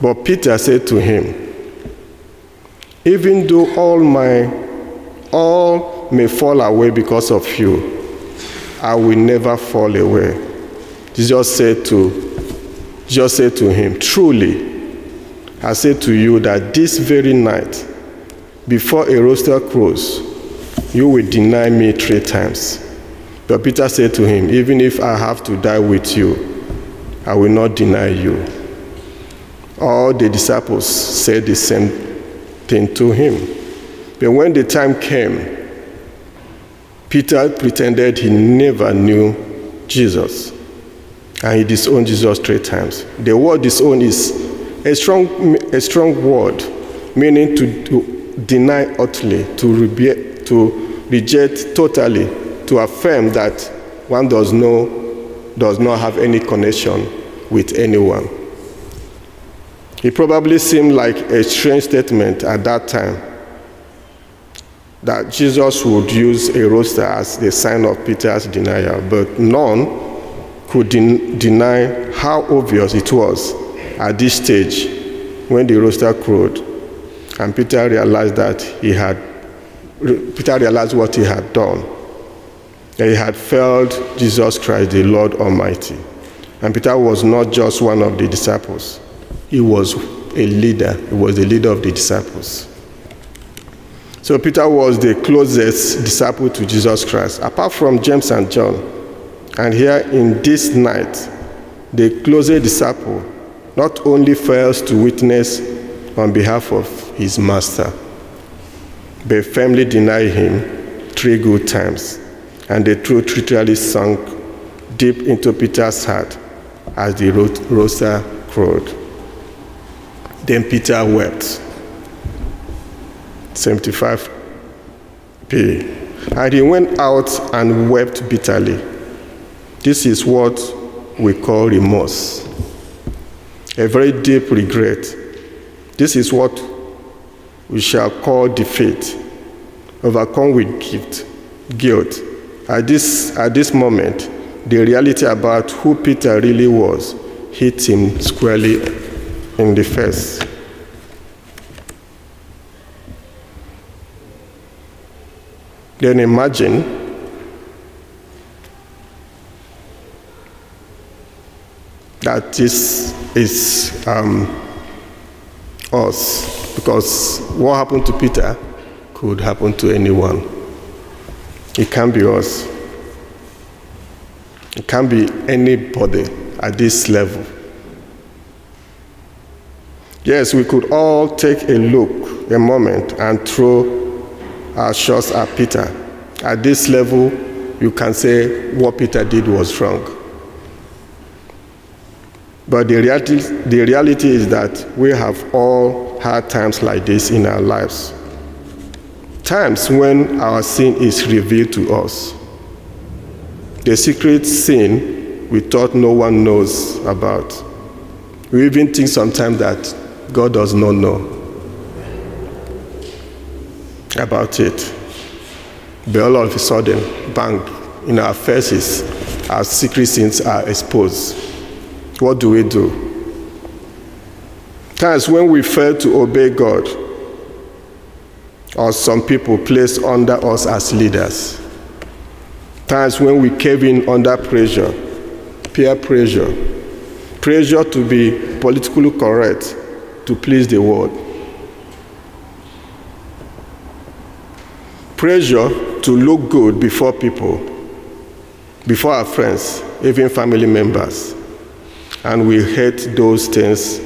But 0.00 0.24
Peter 0.24 0.56
said 0.58 0.86
to 0.88 0.96
him, 0.96 1.54
Even 3.04 3.46
though 3.46 3.74
all 3.76 4.02
my 4.02 4.68
all 5.32 6.08
may 6.10 6.26
fall 6.26 6.60
away 6.60 6.90
because 6.90 7.30
of 7.30 7.46
you, 7.58 7.98
I 8.82 8.94
will 8.94 9.16
never 9.16 9.56
fall 9.56 9.94
away. 9.94 10.48
Jesus 11.14 11.56
said 11.56 11.84
to 11.86 12.29
Jesus 13.10 13.36
said 13.36 13.56
to 13.56 13.74
him, 13.74 13.98
Truly, 13.98 14.70
I 15.64 15.72
say 15.72 15.94
to 15.94 16.12
you 16.12 16.38
that 16.40 16.72
this 16.72 16.96
very 16.96 17.32
night, 17.32 17.84
before 18.68 19.10
a 19.10 19.20
rooster 19.20 19.58
crows, 19.58 20.20
you 20.94 21.08
will 21.08 21.28
deny 21.28 21.70
me 21.70 21.90
three 21.90 22.20
times. 22.20 22.78
But 23.48 23.64
Peter 23.64 23.88
said 23.88 24.14
to 24.14 24.28
him, 24.28 24.48
Even 24.50 24.80
if 24.80 25.00
I 25.00 25.16
have 25.16 25.42
to 25.44 25.60
die 25.60 25.80
with 25.80 26.16
you, 26.16 26.62
I 27.26 27.34
will 27.34 27.50
not 27.50 27.74
deny 27.74 28.10
you. 28.10 28.46
All 29.80 30.14
the 30.14 30.28
disciples 30.28 30.86
said 30.86 31.46
the 31.46 31.56
same 31.56 31.88
thing 32.68 32.94
to 32.94 33.10
him. 33.10 33.44
But 34.20 34.30
when 34.30 34.52
the 34.52 34.62
time 34.62 35.00
came, 35.00 35.58
Peter 37.08 37.50
pretended 37.50 38.18
he 38.18 38.30
never 38.30 38.94
knew 38.94 39.34
Jesus. 39.88 40.59
And 41.42 41.58
he 41.58 41.64
disowned 41.64 42.06
Jesus 42.06 42.38
three 42.38 42.58
times. 42.58 43.04
The 43.18 43.36
word 43.36 43.62
disown 43.62 44.02
is 44.02 44.30
a 44.84 44.94
strong, 44.94 45.56
a 45.74 45.80
strong 45.80 46.22
word, 46.22 46.62
meaning 47.16 47.56
to, 47.56 47.84
to 47.84 48.44
deny 48.46 48.84
utterly, 48.96 49.44
to, 49.56 49.66
rebe- 49.66 50.46
to 50.46 51.04
reject 51.08 51.74
totally, 51.74 52.26
to 52.66 52.78
affirm 52.78 53.30
that 53.30 53.60
one 54.08 54.28
does, 54.28 54.52
know, 54.52 54.88
does 55.56 55.78
not 55.78 55.98
have 55.98 56.18
any 56.18 56.40
connection 56.40 57.08
with 57.50 57.72
anyone. 57.74 58.28
It 60.02 60.14
probably 60.14 60.58
seemed 60.58 60.92
like 60.92 61.16
a 61.16 61.44
strange 61.44 61.84
statement 61.84 62.42
at 62.42 62.64
that 62.64 62.88
time 62.88 63.20
that 65.02 65.32
Jesus 65.32 65.84
would 65.84 66.10
use 66.12 66.48
a 66.50 66.68
rooster 66.68 67.04
as 67.04 67.38
the 67.38 67.50
sign 67.50 67.84
of 67.84 68.04
Peter's 68.04 68.46
denial, 68.46 69.00
but 69.08 69.38
none 69.38 70.09
could 70.70 70.88
den- 70.88 71.38
deny 71.38 72.10
how 72.12 72.42
obvious 72.56 72.94
it 72.94 73.12
was 73.12 73.52
at 73.98 74.18
this 74.18 74.34
stage 74.34 74.86
when 75.50 75.66
the 75.66 75.76
rooster 75.76 76.14
crowed 76.14 76.70
and 77.40 77.56
Peter 77.56 77.88
realized 77.88 78.36
that 78.36 78.60
he 78.60 78.92
had, 78.92 79.16
Peter 79.98 80.58
realized 80.58 80.94
what 80.94 81.16
he 81.16 81.24
had 81.24 81.54
done. 81.54 81.82
That 82.98 83.08
he 83.08 83.14
had 83.14 83.34
failed 83.34 83.92
Jesus 84.18 84.58
Christ, 84.58 84.90
the 84.90 85.04
Lord 85.04 85.32
Almighty. 85.36 85.96
And 86.60 86.74
Peter 86.74 86.98
was 86.98 87.24
not 87.24 87.50
just 87.50 87.80
one 87.80 88.02
of 88.02 88.18
the 88.18 88.28
disciples, 88.28 89.00
he 89.48 89.60
was 89.62 89.94
a 89.94 90.46
leader. 90.46 90.92
He 90.92 91.14
was 91.14 91.36
the 91.36 91.46
leader 91.46 91.70
of 91.70 91.82
the 91.82 91.92
disciples. 91.92 92.68
So 94.20 94.38
Peter 94.38 94.68
was 94.68 94.98
the 94.98 95.14
closest 95.14 96.04
disciple 96.04 96.50
to 96.50 96.66
Jesus 96.66 97.06
Christ, 97.06 97.40
apart 97.40 97.72
from 97.72 98.02
James 98.02 98.30
and 98.30 98.52
John. 98.52 98.99
And 99.60 99.74
here 99.74 99.98
in 100.10 100.40
this 100.42 100.74
night, 100.74 101.28
the 101.92 102.22
closest 102.22 102.62
disciple 102.62 103.22
not 103.76 104.06
only 104.06 104.34
fails 104.34 104.80
to 104.80 104.96
witness 104.96 105.60
on 106.16 106.32
behalf 106.32 106.72
of 106.72 106.88
his 107.18 107.38
master. 107.38 107.92
But 109.26 109.44
firmly 109.44 109.84
denied 109.84 110.30
him 110.30 111.10
three 111.10 111.36
good 111.36 111.68
times, 111.68 112.18
and 112.70 112.86
the 112.86 112.96
truth 112.96 113.36
literally 113.36 113.74
sunk 113.74 114.18
deep 114.96 115.18
into 115.24 115.52
Peter's 115.52 116.06
heart 116.06 116.38
as 116.96 117.16
the 117.16 117.30
rooster 117.30 118.24
crowed. 118.48 118.96
Then 120.44 120.64
Peter 120.64 121.04
wept. 121.04 121.60
75p. 123.52 124.32
And 126.34 126.52
he 126.54 126.62
went 126.62 126.98
out 126.98 127.28
and 127.54 127.90
wept 127.90 128.26
bitterly. 128.26 128.89
This 129.82 130.04
is 130.04 130.26
what 130.26 130.60
we 131.18 131.32
call 131.32 131.70
remorse, 131.70 132.46
a 133.78 133.88
very 133.88 134.12
deep 134.12 134.50
regret. 134.50 135.06
This 135.96 136.16
is 136.16 136.34
what 136.34 136.62
we 137.70 137.80
shall 137.80 138.10
call 138.10 138.48
defeat, 138.48 139.16
overcome 140.02 140.52
with 140.52 140.80
gift, 140.80 141.24
guilt. 141.78 142.20
At 142.68 142.86
this, 142.86 143.34
at 143.38 143.54
this 143.54 143.72
moment, 143.72 144.28
the 144.66 144.84
reality 144.84 145.24
about 145.24 145.70
who 145.70 145.94
Peter 145.94 146.38
really 146.42 146.68
was 146.68 147.14
hit 147.52 147.88
him 147.88 148.20
squarely 148.20 148.82
in 149.58 149.74
the 149.74 149.82
face. 149.82 150.40
Then 155.98 156.20
imagine 156.20 156.99
that 162.22 162.52
this 162.52 163.14
is 163.36 164.06
um, 164.06 164.46
us 165.92 166.74
because 166.74 167.40
what 167.52 167.76
happened 167.76 168.06
to 168.06 168.18
Peter 168.18 168.56
could 169.14 169.40
happen 169.40 169.72
to 169.76 169.92
anyone. 169.94 170.48
It 171.78 171.90
can't 171.90 172.12
be 172.12 172.24
us. 172.26 172.66
It 174.76 174.86
can't 174.86 175.10
be 175.10 175.28
anybody 175.48 176.24
at 176.60 176.78
this 176.78 177.08
level. 177.08 177.44
Yes, 180.24 180.52
we 180.54 180.64
could 180.64 180.92
all 180.92 181.34
take 181.36 181.62
a 181.68 181.72
look, 181.78 182.50
a 182.50 182.58
moment, 182.58 183.14
and 183.18 183.46
throw 183.48 184.26
our 184.76 184.92
shots 184.94 185.32
at 185.32 185.54
Peter. 185.56 185.84
At 186.42 186.62
this 186.62 186.88
level, 186.88 187.30
you 187.80 187.90
can 187.90 188.14
say 188.14 188.74
what 188.74 188.98
Peter 188.98 189.24
did 189.24 189.48
was 189.48 189.80
wrong. 189.80 190.19
But 192.70 192.86
the 192.86 192.98
reality, 192.98 193.40
the 193.66 193.80
reality 193.80 194.28
is 194.28 194.46
that 194.48 194.86
we 194.96 195.10
have 195.10 195.52
all 195.52 196.20
had 196.20 196.48
times 196.48 196.84
like 196.84 197.04
this 197.04 197.30
in 197.32 197.44
our 197.44 197.60
lives. 197.60 198.14
Times 199.42 199.90
when 199.90 200.40
our 200.40 200.62
sin 200.62 200.94
is 201.02 201.26
revealed 201.26 201.72
to 201.72 201.92
us. 201.92 202.32
The 203.84 203.96
secret 203.96 204.46
sin 204.46 205.48
we 205.50 205.58
thought 205.58 205.96
no 205.96 206.12
one 206.12 206.44
knows 206.44 207.04
about. 207.06 207.52
We 208.52 208.64
even 208.66 208.94
think 208.94 209.08
sometimes 209.08 209.58
that 209.58 209.96
God 210.32 210.52
does 210.52 210.72
not 210.72 210.92
know 210.92 211.26
about 214.16 214.60
it. 214.60 214.94
But 216.06 216.22
all 216.22 216.36
of 216.36 216.54
a 216.54 216.58
sudden, 216.60 217.34
bang, 217.34 217.60
in 218.06 218.20
our 218.20 218.32
faces, 218.32 219.02
our 219.50 219.64
secret 219.64 220.06
sins 220.06 220.40
are 220.40 220.68
exposed 220.68 221.39
what 222.20 222.38
do 222.38 222.50
we 222.50 222.62
do? 222.62 222.88
Times 224.96 225.28
when 225.28 225.50
we 225.50 225.62
fail 225.62 225.96
to 225.98 226.20
obey 226.20 226.50
God, 226.50 226.86
or 228.76 228.92
some 228.92 229.22
people 229.22 229.58
placed 229.58 230.02
under 230.02 230.34
us 230.46 230.66
as 230.66 230.92
leaders. 230.92 231.60
times 232.90 233.20
when 233.20 233.40
we 233.40 233.50
cave 233.56 233.84
in 233.84 234.08
under 234.08 234.36
pressure, 234.36 234.92
peer 235.72 235.94
pressure, 235.94 236.52
pressure 237.40 237.84
to 237.84 238.04
be 238.04 238.58
politically 238.60 239.12
correct, 239.12 239.76
to 240.26 240.34
please 240.34 240.66
the 240.66 240.76
world, 240.76 241.12
pressure 245.16 245.68
to 246.00 246.10
look 246.16 246.50
good 246.50 246.80
before 246.80 247.12
people, 247.12 247.58
before 248.88 249.14
our 249.14 249.24
friends, 249.24 249.84
even 250.02 250.28
family 250.28 250.66
members. 250.66 251.39
And 252.24 252.46
we 252.46 252.62
hate 252.62 253.16
those 253.16 253.48
things 253.48 254.00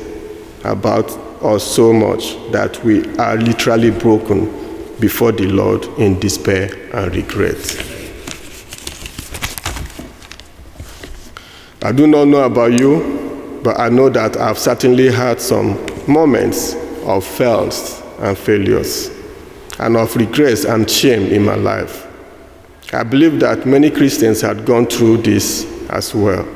about 0.64 1.11
us 1.42 1.64
so 1.64 1.92
much 1.92 2.37
that 2.53 2.83
we 2.85 3.05
are 3.16 3.37
literally 3.37 3.90
broken 3.90 4.46
before 5.00 5.33
the 5.33 5.46
Lord 5.46 5.85
in 5.98 6.18
despair 6.20 6.70
and 6.94 7.14
regret. 7.14 7.90
I 11.83 11.92
do 11.92 12.07
not 12.07 12.29
know 12.29 12.44
about 12.44 12.79
you, 12.79 13.61
but 13.62 13.79
I 13.79 13.90
know 13.90 14.09
that 14.09 14.37
I've 14.38 14.59
certainly 14.59 15.11
had 15.11 15.40
some 15.40 15.79
moments 16.07 16.74
of 17.05 17.24
fails 17.24 18.00
and 18.20 18.38
failures 18.38 19.11
and 19.79 19.96
of 19.96 20.14
regrets 20.16 20.64
and 20.64 20.88
shame 20.88 21.31
in 21.31 21.44
my 21.44 21.57
life. 21.57 22.07
I 22.92 23.03
believe 23.03 23.40
that 23.40 23.66
many 23.66 23.90
Christians 23.90 24.40
had 24.40 24.64
gone 24.64 24.87
through 24.87 25.18
this 25.18 25.66
as 25.90 26.14
well. 26.14 26.46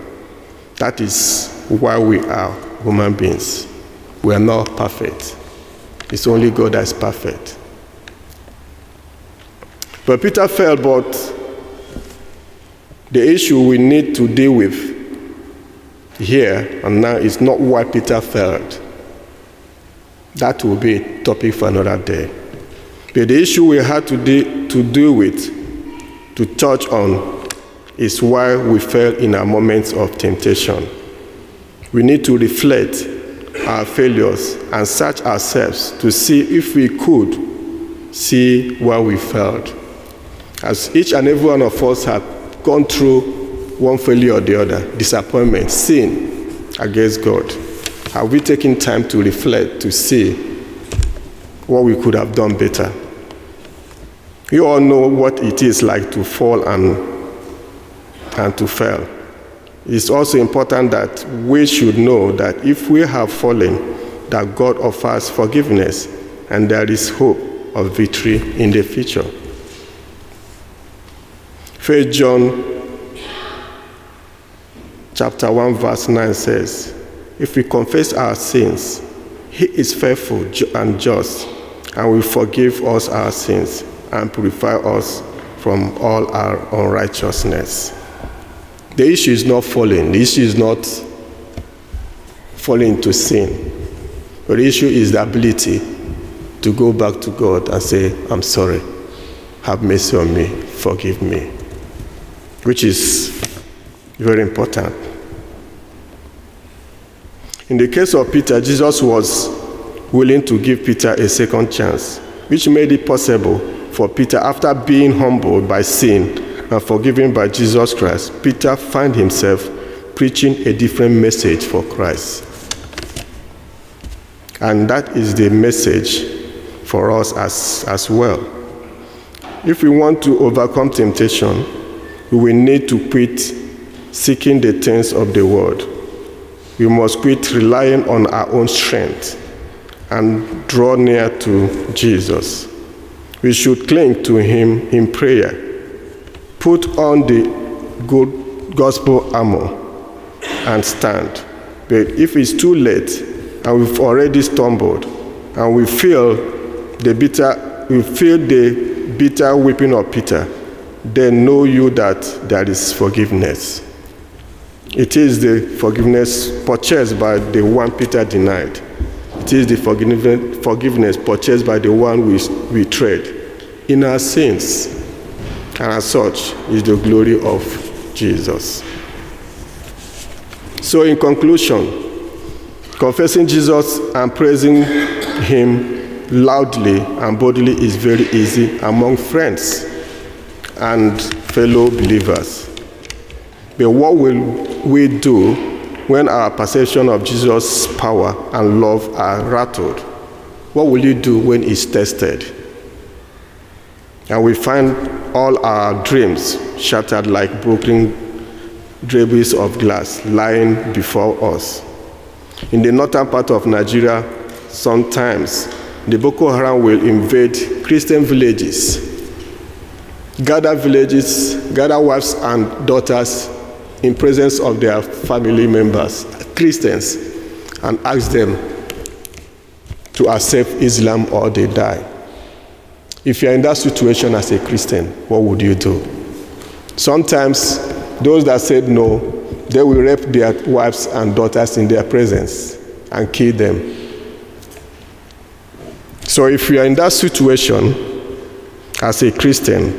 That 0.78 1.00
is 1.00 1.64
why 1.68 1.98
we 1.98 2.20
are 2.20 2.52
human 2.82 3.14
beings. 3.14 3.66
We 4.22 4.34
are 4.34 4.40
not 4.40 4.76
perfect. 4.76 5.36
It's 6.12 6.26
only 6.26 6.50
God 6.50 6.72
that 6.72 6.82
is 6.84 6.92
perfect. 6.92 7.58
But 10.06 10.22
Peter 10.22 10.48
fell, 10.48 10.76
but 10.76 11.34
the 13.10 13.26
issue 13.32 13.60
we 13.66 13.78
need 13.78 14.14
to 14.16 14.26
deal 14.28 14.52
with 14.52 14.96
here 16.18 16.80
and 16.84 17.00
now 17.00 17.16
is 17.16 17.40
not 17.40 17.60
why 17.60 17.84
Peter 17.84 18.20
failed. 18.20 18.80
That 20.36 20.62
will 20.64 20.76
be 20.76 20.96
a 20.96 21.22
topic 21.24 21.54
for 21.54 21.68
another 21.68 21.98
day. 21.98 22.30
But 23.14 23.28
the 23.28 23.42
issue 23.42 23.64
we 23.66 23.78
had 23.78 24.06
to, 24.08 24.16
de- 24.16 24.68
to 24.68 24.82
deal 24.82 25.12
with, 25.14 26.36
to 26.36 26.46
touch 26.56 26.86
on, 26.88 27.37
is 27.98 28.22
why 28.22 28.56
we 28.56 28.78
fail 28.78 29.14
in 29.16 29.34
our 29.34 29.44
moments 29.44 29.92
of 29.92 30.16
temptation. 30.16 30.88
We 31.92 32.02
need 32.02 32.24
to 32.26 32.38
reflect 32.38 33.06
our 33.66 33.84
failures 33.84 34.54
and 34.72 34.86
search 34.86 35.20
ourselves 35.22 35.90
to 35.98 36.12
see 36.12 36.40
if 36.56 36.74
we 36.74 36.88
could 36.88 38.14
see 38.14 38.76
where 38.76 39.02
we 39.02 39.16
failed. 39.16 39.74
As 40.62 40.94
each 40.94 41.12
and 41.12 41.28
every 41.28 41.46
one 41.46 41.62
of 41.62 41.82
us 41.82 42.04
have 42.04 42.22
gone 42.62 42.84
through 42.84 43.20
one 43.78 43.98
failure 43.98 44.34
or 44.34 44.40
the 44.40 44.60
other, 44.60 44.96
disappointment, 44.96 45.70
sin 45.70 46.72
against 46.78 47.22
God, 47.22 47.50
have 48.12 48.30
we 48.32 48.40
taken 48.40 48.78
time 48.78 49.08
to 49.08 49.22
reflect 49.22 49.80
to 49.82 49.92
see 49.92 50.34
what 51.66 51.84
we 51.84 52.00
could 52.00 52.14
have 52.14 52.34
done 52.34 52.56
better? 52.56 52.92
You 54.50 54.66
all 54.66 54.80
know 54.80 55.06
what 55.06 55.40
it 55.40 55.62
is 55.62 55.82
like 55.82 56.10
to 56.12 56.24
fall 56.24 56.66
and, 56.66 57.17
and 58.38 58.56
to 58.58 58.66
fail. 58.66 59.06
It's 59.86 60.10
also 60.10 60.38
important 60.38 60.90
that 60.90 61.24
we 61.44 61.66
should 61.66 61.98
know 61.98 62.32
that 62.32 62.64
if 62.64 62.90
we 62.90 63.00
have 63.00 63.32
fallen, 63.32 63.96
that 64.30 64.54
God 64.54 64.76
offers 64.78 65.30
forgiveness 65.30 66.06
and 66.50 66.70
there 66.70 66.90
is 66.90 67.08
hope 67.08 67.38
of 67.74 67.96
victory 67.96 68.36
in 68.60 68.70
the 68.70 68.82
future. 68.82 69.24
First 71.78 72.10
John 72.10 72.64
chapter 75.14 75.50
1 75.50 75.74
verse 75.74 76.08
9 76.08 76.34
says, 76.34 76.94
If 77.38 77.56
we 77.56 77.64
confess 77.64 78.12
our 78.12 78.34
sins, 78.34 79.02
he 79.50 79.64
is 79.64 79.94
faithful 79.94 80.44
and 80.76 81.00
just 81.00 81.48
and 81.96 82.10
will 82.12 82.22
forgive 82.22 82.84
us 82.84 83.08
our 83.08 83.32
sins 83.32 83.82
and 84.12 84.32
purify 84.32 84.76
us 84.76 85.22
from 85.56 85.96
all 85.98 86.30
our 86.32 86.58
unrighteousness. 86.74 87.97
The 88.98 89.08
issue 89.08 89.30
is 89.30 89.44
not 89.44 89.62
falling, 89.62 90.10
the 90.10 90.20
issue 90.20 90.40
is 90.40 90.56
not 90.58 90.84
falling 92.56 92.96
into 92.96 93.12
sin. 93.12 93.70
But 94.48 94.56
the 94.56 94.66
issue 94.66 94.88
is 94.88 95.12
the 95.12 95.22
ability 95.22 95.80
to 96.62 96.72
go 96.72 96.92
back 96.92 97.20
to 97.20 97.30
God 97.30 97.68
and 97.68 97.80
say, 97.80 98.12
I'm 98.28 98.42
sorry, 98.42 98.82
have 99.62 99.84
mercy 99.84 100.16
on 100.16 100.34
me, 100.34 100.48
forgive 100.48 101.22
me, 101.22 101.48
which 102.64 102.82
is 102.82 103.28
very 104.18 104.42
important. 104.42 104.92
In 107.68 107.76
the 107.76 107.86
case 107.86 108.14
of 108.14 108.32
Peter, 108.32 108.60
Jesus 108.60 109.00
was 109.00 109.48
willing 110.12 110.44
to 110.44 110.58
give 110.60 110.84
Peter 110.84 111.14
a 111.14 111.28
second 111.28 111.70
chance, 111.70 112.18
which 112.48 112.68
made 112.68 112.90
it 112.90 113.06
possible 113.06 113.60
for 113.92 114.08
Peter, 114.08 114.38
after 114.38 114.74
being 114.74 115.16
humbled 115.16 115.68
by 115.68 115.82
sin 115.82 116.47
and 116.70 116.82
forgiven 116.82 117.32
by 117.32 117.48
Jesus 117.48 117.94
Christ, 117.94 118.42
Peter 118.42 118.76
found 118.76 119.14
himself 119.16 119.68
preaching 120.14 120.66
a 120.66 120.72
different 120.72 121.14
message 121.14 121.64
for 121.64 121.82
Christ. 121.84 122.44
And 124.60 124.90
that 124.90 125.16
is 125.16 125.34
the 125.34 125.48
message 125.50 126.24
for 126.84 127.10
us 127.10 127.32
as, 127.36 127.84
as 127.86 128.10
well. 128.10 128.40
If 129.64 129.82
we 129.82 129.88
want 129.88 130.22
to 130.24 130.38
overcome 130.40 130.90
temptation, 130.90 131.64
we 132.30 132.38
will 132.38 132.54
need 132.54 132.88
to 132.88 133.08
quit 133.10 133.40
seeking 134.12 134.60
the 134.60 134.72
things 134.72 135.12
of 135.12 135.32
the 135.34 135.46
world. 135.46 135.86
We 136.78 136.88
must 136.88 137.20
quit 137.20 137.52
relying 137.52 138.08
on 138.08 138.26
our 138.28 138.48
own 138.50 138.68
strength 138.68 139.44
and 140.10 140.66
draw 140.66 140.96
near 140.96 141.36
to 141.40 141.92
Jesus. 141.92 142.68
We 143.42 143.52
should 143.52 143.86
cling 143.88 144.22
to 144.24 144.36
Him 144.36 144.88
in 144.88 145.12
prayer. 145.12 145.67
Put 146.60 146.98
on 146.98 147.26
the 147.26 148.04
good 148.06 148.76
gospel 148.76 149.34
armor 149.34 149.66
and 150.66 150.84
stand. 150.84 151.44
But 151.88 152.08
if 152.08 152.36
it's 152.36 152.52
too 152.52 152.74
late 152.74 153.20
and 153.64 153.80
we've 153.80 154.00
already 154.00 154.42
stumbled 154.42 155.04
and 155.56 155.74
we 155.74 155.86
feel 155.86 156.36
the 156.98 157.14
bitter, 157.14 157.86
we 157.88 158.02
feel 158.02 158.38
the 158.38 159.14
bitter 159.16 159.56
weeping 159.56 159.94
of 159.94 160.10
Peter, 160.12 160.44
then 161.04 161.44
know 161.44 161.64
you 161.64 161.90
that 161.90 162.22
there 162.48 162.68
is 162.68 162.92
forgiveness. 162.92 163.84
It 164.96 165.16
is 165.16 165.40
the 165.40 165.76
forgiveness 165.78 166.64
purchased 166.64 167.18
by 167.18 167.38
the 167.38 167.62
one 167.62 167.90
Peter 167.92 168.24
denied. 168.24 168.80
It 169.36 169.52
is 169.52 169.66
the 169.66 169.76
forgiveness 170.62 171.16
purchased 171.16 171.64
by 171.64 171.78
the 171.78 171.92
one 171.92 172.26
we, 172.26 172.38
we 172.70 172.84
trade 172.84 173.34
in 173.88 174.04
our 174.04 174.18
sins. 174.18 174.97
And 175.80 175.92
as 175.92 176.04
such 176.04 176.52
is 176.70 176.82
the 176.82 176.96
glory 176.96 177.40
of 177.40 178.12
Jesus. 178.14 178.82
So, 180.82 181.02
in 181.02 181.18
conclusion, 181.18 182.30
confessing 182.98 183.46
Jesus 183.46 183.98
and 184.14 184.34
praising 184.34 184.82
Him 185.42 185.98
loudly 186.30 187.00
and 187.00 187.38
boldly 187.38 187.72
is 187.72 187.96
very 187.96 188.28
easy 188.30 188.78
among 188.78 189.16
friends 189.16 189.84
and 190.78 191.20
fellow 191.20 191.90
believers. 191.90 192.68
But 193.76 193.90
what 193.90 194.16
will 194.16 194.84
we 194.84 195.06
do 195.20 195.54
when 196.08 196.28
our 196.28 196.50
perception 196.50 197.08
of 197.08 197.24
Jesus' 197.24 197.86
power 197.96 198.34
and 198.52 198.80
love 198.80 199.14
are 199.14 199.44
rattled? 199.44 200.00
What 200.72 200.86
will 200.86 201.04
you 201.04 201.14
do 201.14 201.38
when 201.38 201.62
it's 201.62 201.86
tested? 201.86 202.54
And 204.28 204.42
we 204.44 204.54
find 204.54 204.96
all 205.38 205.64
our 205.64 206.02
dreams 206.02 206.58
shattered 206.82 207.28
like 207.28 207.62
broken 207.62 208.10
debris 209.06 209.56
of 209.56 209.78
glass 209.78 210.24
lying 210.26 210.92
before 210.92 211.54
us. 211.54 211.80
In 212.72 212.82
the 212.82 212.90
northern 212.90 213.28
part 213.28 213.52
of 213.52 213.64
Nigeria, 213.64 214.24
sometimes 214.68 215.68
the 216.08 216.18
Boko 216.18 216.50
Haram 216.50 216.82
will 216.82 217.00
invade 217.06 217.84
Christian 217.84 218.24
villages, 218.24 218.98
gather 220.44 220.74
villages, 220.74 221.54
gather 221.72 222.00
wives 222.00 222.34
and 222.34 222.84
daughters 222.84 223.48
in 224.02 224.16
presence 224.16 224.58
of 224.58 224.80
their 224.80 225.00
family 225.02 225.68
members, 225.68 226.24
Christians, 226.56 227.14
and 227.84 227.96
ask 228.04 228.32
them 228.32 228.56
to 230.14 230.28
accept 230.30 230.70
Islam 230.82 231.32
or 231.32 231.48
they 231.48 231.68
die. 231.72 232.07
If 233.28 233.42
you're 233.42 233.52
in 233.52 233.60
that 233.60 233.76
situation 233.76 234.34
as 234.34 234.50
a 234.52 234.58
Christian, 234.58 235.04
what 235.28 235.42
would 235.42 235.60
you 235.60 235.74
do? 235.74 236.02
Sometimes 236.96 237.76
those 238.20 238.42
that 238.46 238.58
said 238.62 238.88
no, 238.88 239.18
they 239.68 239.82
will 239.82 240.00
rape 240.00 240.20
their 240.20 240.54
wives 240.66 241.04
and 241.04 241.36
daughters 241.36 241.76
in 241.76 241.88
their 241.88 242.04
presence 242.04 242.78
and 243.12 243.30
kill 243.30 243.54
them. 243.54 243.76
So 246.22 246.46
if 246.46 246.70
you 246.70 246.80
are 246.80 246.86
in 246.86 246.94
that 246.94 247.12
situation 247.12 247.94
as 249.02 249.22
a 249.22 249.30
Christian, 249.30 249.92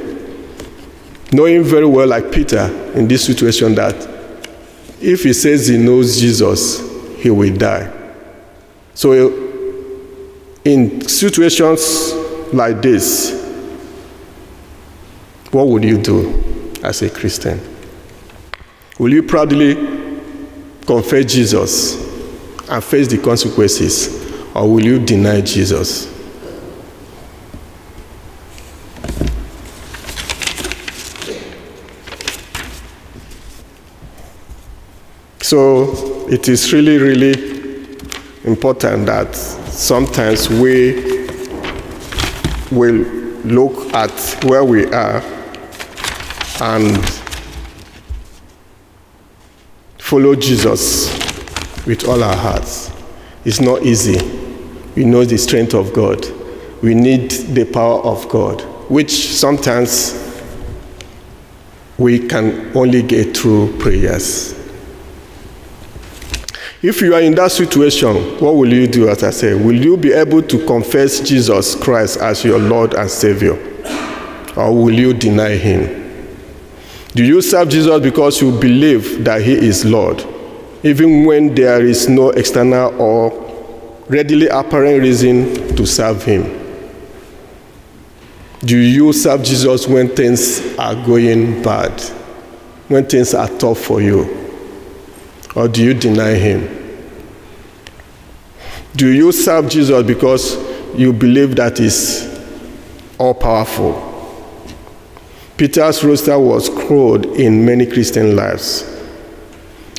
knowing 1.32 1.63
very 1.63 1.86
well, 1.86 2.08
like 2.08 2.32
Peter, 2.32 2.65
in 2.96 3.08
this 3.08 3.26
situation, 3.26 3.76
that 3.76 3.94
if 5.00 5.22
he 5.22 5.34
says 5.34 5.68
he 5.68 5.78
knows 5.78 6.20
Jesus, 6.20 6.80
he 7.22 7.30
will 7.30 7.56
die. 7.56 7.96
So, 8.96 9.13
in 10.65 11.08
situations 11.08 12.19
like 12.54 12.82
this, 12.82 13.32
what 15.52 15.68
would 15.68 15.84
you 15.84 15.98
do 15.98 16.74
as 16.84 17.02
a 17.02 17.10
Christian? 17.10 17.60
Will 18.98 19.14
you 19.14 19.24
proudly 19.24 19.76
confess 20.86 21.26
Jesus 21.26 21.96
and 22.70 22.84
face 22.84 23.08
the 23.08 23.18
consequences, 23.18 24.32
or 24.56 24.72
will 24.72 24.84
you 24.84 25.00
deny 25.00 25.42
Jesus? 25.42 26.14
So 35.42 36.28
it 36.30 36.48
is 36.48 36.72
really, 36.74 36.98
really 36.98 37.98
important 38.44 39.08
that 39.08 39.36
sometimes 39.36 40.48
we 40.48 41.19
will 42.72 43.06
look 43.46 43.94
at 43.94 44.12
where 44.44 44.64
we 44.64 44.86
are 44.92 45.22
and 46.62 46.98
follow 49.98 50.36
Jesus 50.36 51.10
with 51.86 52.08
all 52.08 52.24
our 52.24 52.36
hearts. 52.36 52.92
It's 53.46 53.62
not 53.62 53.84
easy. 53.84 54.18
We 54.96 55.06
know 55.06 55.24
the 55.24 55.38
strength 55.38 55.74
of 55.74 55.94
God. 55.94 56.26
We 56.82 56.94
need 56.94 57.32
the 57.32 57.66
power 57.66 58.02
of 58.02 58.28
God, 58.30 58.62
which 58.90 59.12
sometimes 59.12 60.14
we 61.98 62.28
can 62.28 62.76
only 62.76 63.04
get 63.04 63.36
through 63.36 63.78
prayers. 63.80 64.59
If 66.82 67.02
you 67.02 67.13
are 67.13 67.22
in 67.22 67.36
that 67.36 67.52
situation, 67.52 68.15
what 68.39 68.56
will 68.56 68.72
you 68.72 68.88
do, 68.88 69.10
as 69.10 69.22
I 69.22 69.32
say? 69.32 69.54
Will 69.54 69.76
you 69.76 69.98
be 69.98 70.13
able 70.13 70.42
to 70.44 70.65
confess 70.65 71.20
Jesus 71.20 71.76
Christ 71.76 72.20
as 72.22 72.46
your 72.46 72.58
Lord 72.58 72.94
and 72.94 73.10
Savior? 73.10 73.56
Or 74.56 74.74
will 74.74 74.94
you 74.94 75.13
deny 75.13 75.58
Him? 75.58 76.00
Do 77.13 77.26
you 77.26 77.42
serve 77.42 77.68
Jesus 77.68 78.02
because 78.02 78.39
you 78.42 78.58
believe 78.58 79.26
that 79.26 79.42
He 79.42 79.54
is 79.54 79.84
Lord, 79.84 80.26
even 80.84 81.26
when 81.26 81.54
there 81.54 81.86
is 81.86 82.08
no 82.08 82.30
external 82.30 82.96
or 83.02 84.06
readily 84.08 84.48
apparent 84.48 85.02
reason 85.02 85.76
to 85.76 85.86
serve 85.86 86.24
Him? 86.24 86.44
Do 88.62 88.78
you 88.78 89.12
serve 89.12 89.44
Jesus 89.44 89.86
when 89.86 90.15
things 90.15 90.78
are 90.78 90.96
going 91.06 91.62
bad, 91.62 92.00
when 92.88 93.06
things 93.06 93.34
are 93.34 93.50
tough 93.50 93.80
for 93.80 94.02
you? 94.02 94.49
Or 95.60 95.67
do 95.67 95.84
you 95.84 95.93
deny 95.93 96.36
Him? 96.36 96.69
Do 98.95 99.12
you 99.12 99.34
serve 99.34 99.69
Jesus 99.69 100.08
because 100.08 100.56
you 100.98 101.12
believe 101.12 101.58
that 101.58 101.80
He's 101.80 102.39
all 103.17 103.34
powerful? 103.34 104.06
Peter's 105.58 106.02
roster 106.02 106.39
was 106.39 106.69
crowed 106.69 107.26
in 107.26 107.65
many 107.65 107.86
Christian 107.86 108.38
lives. 108.38 108.86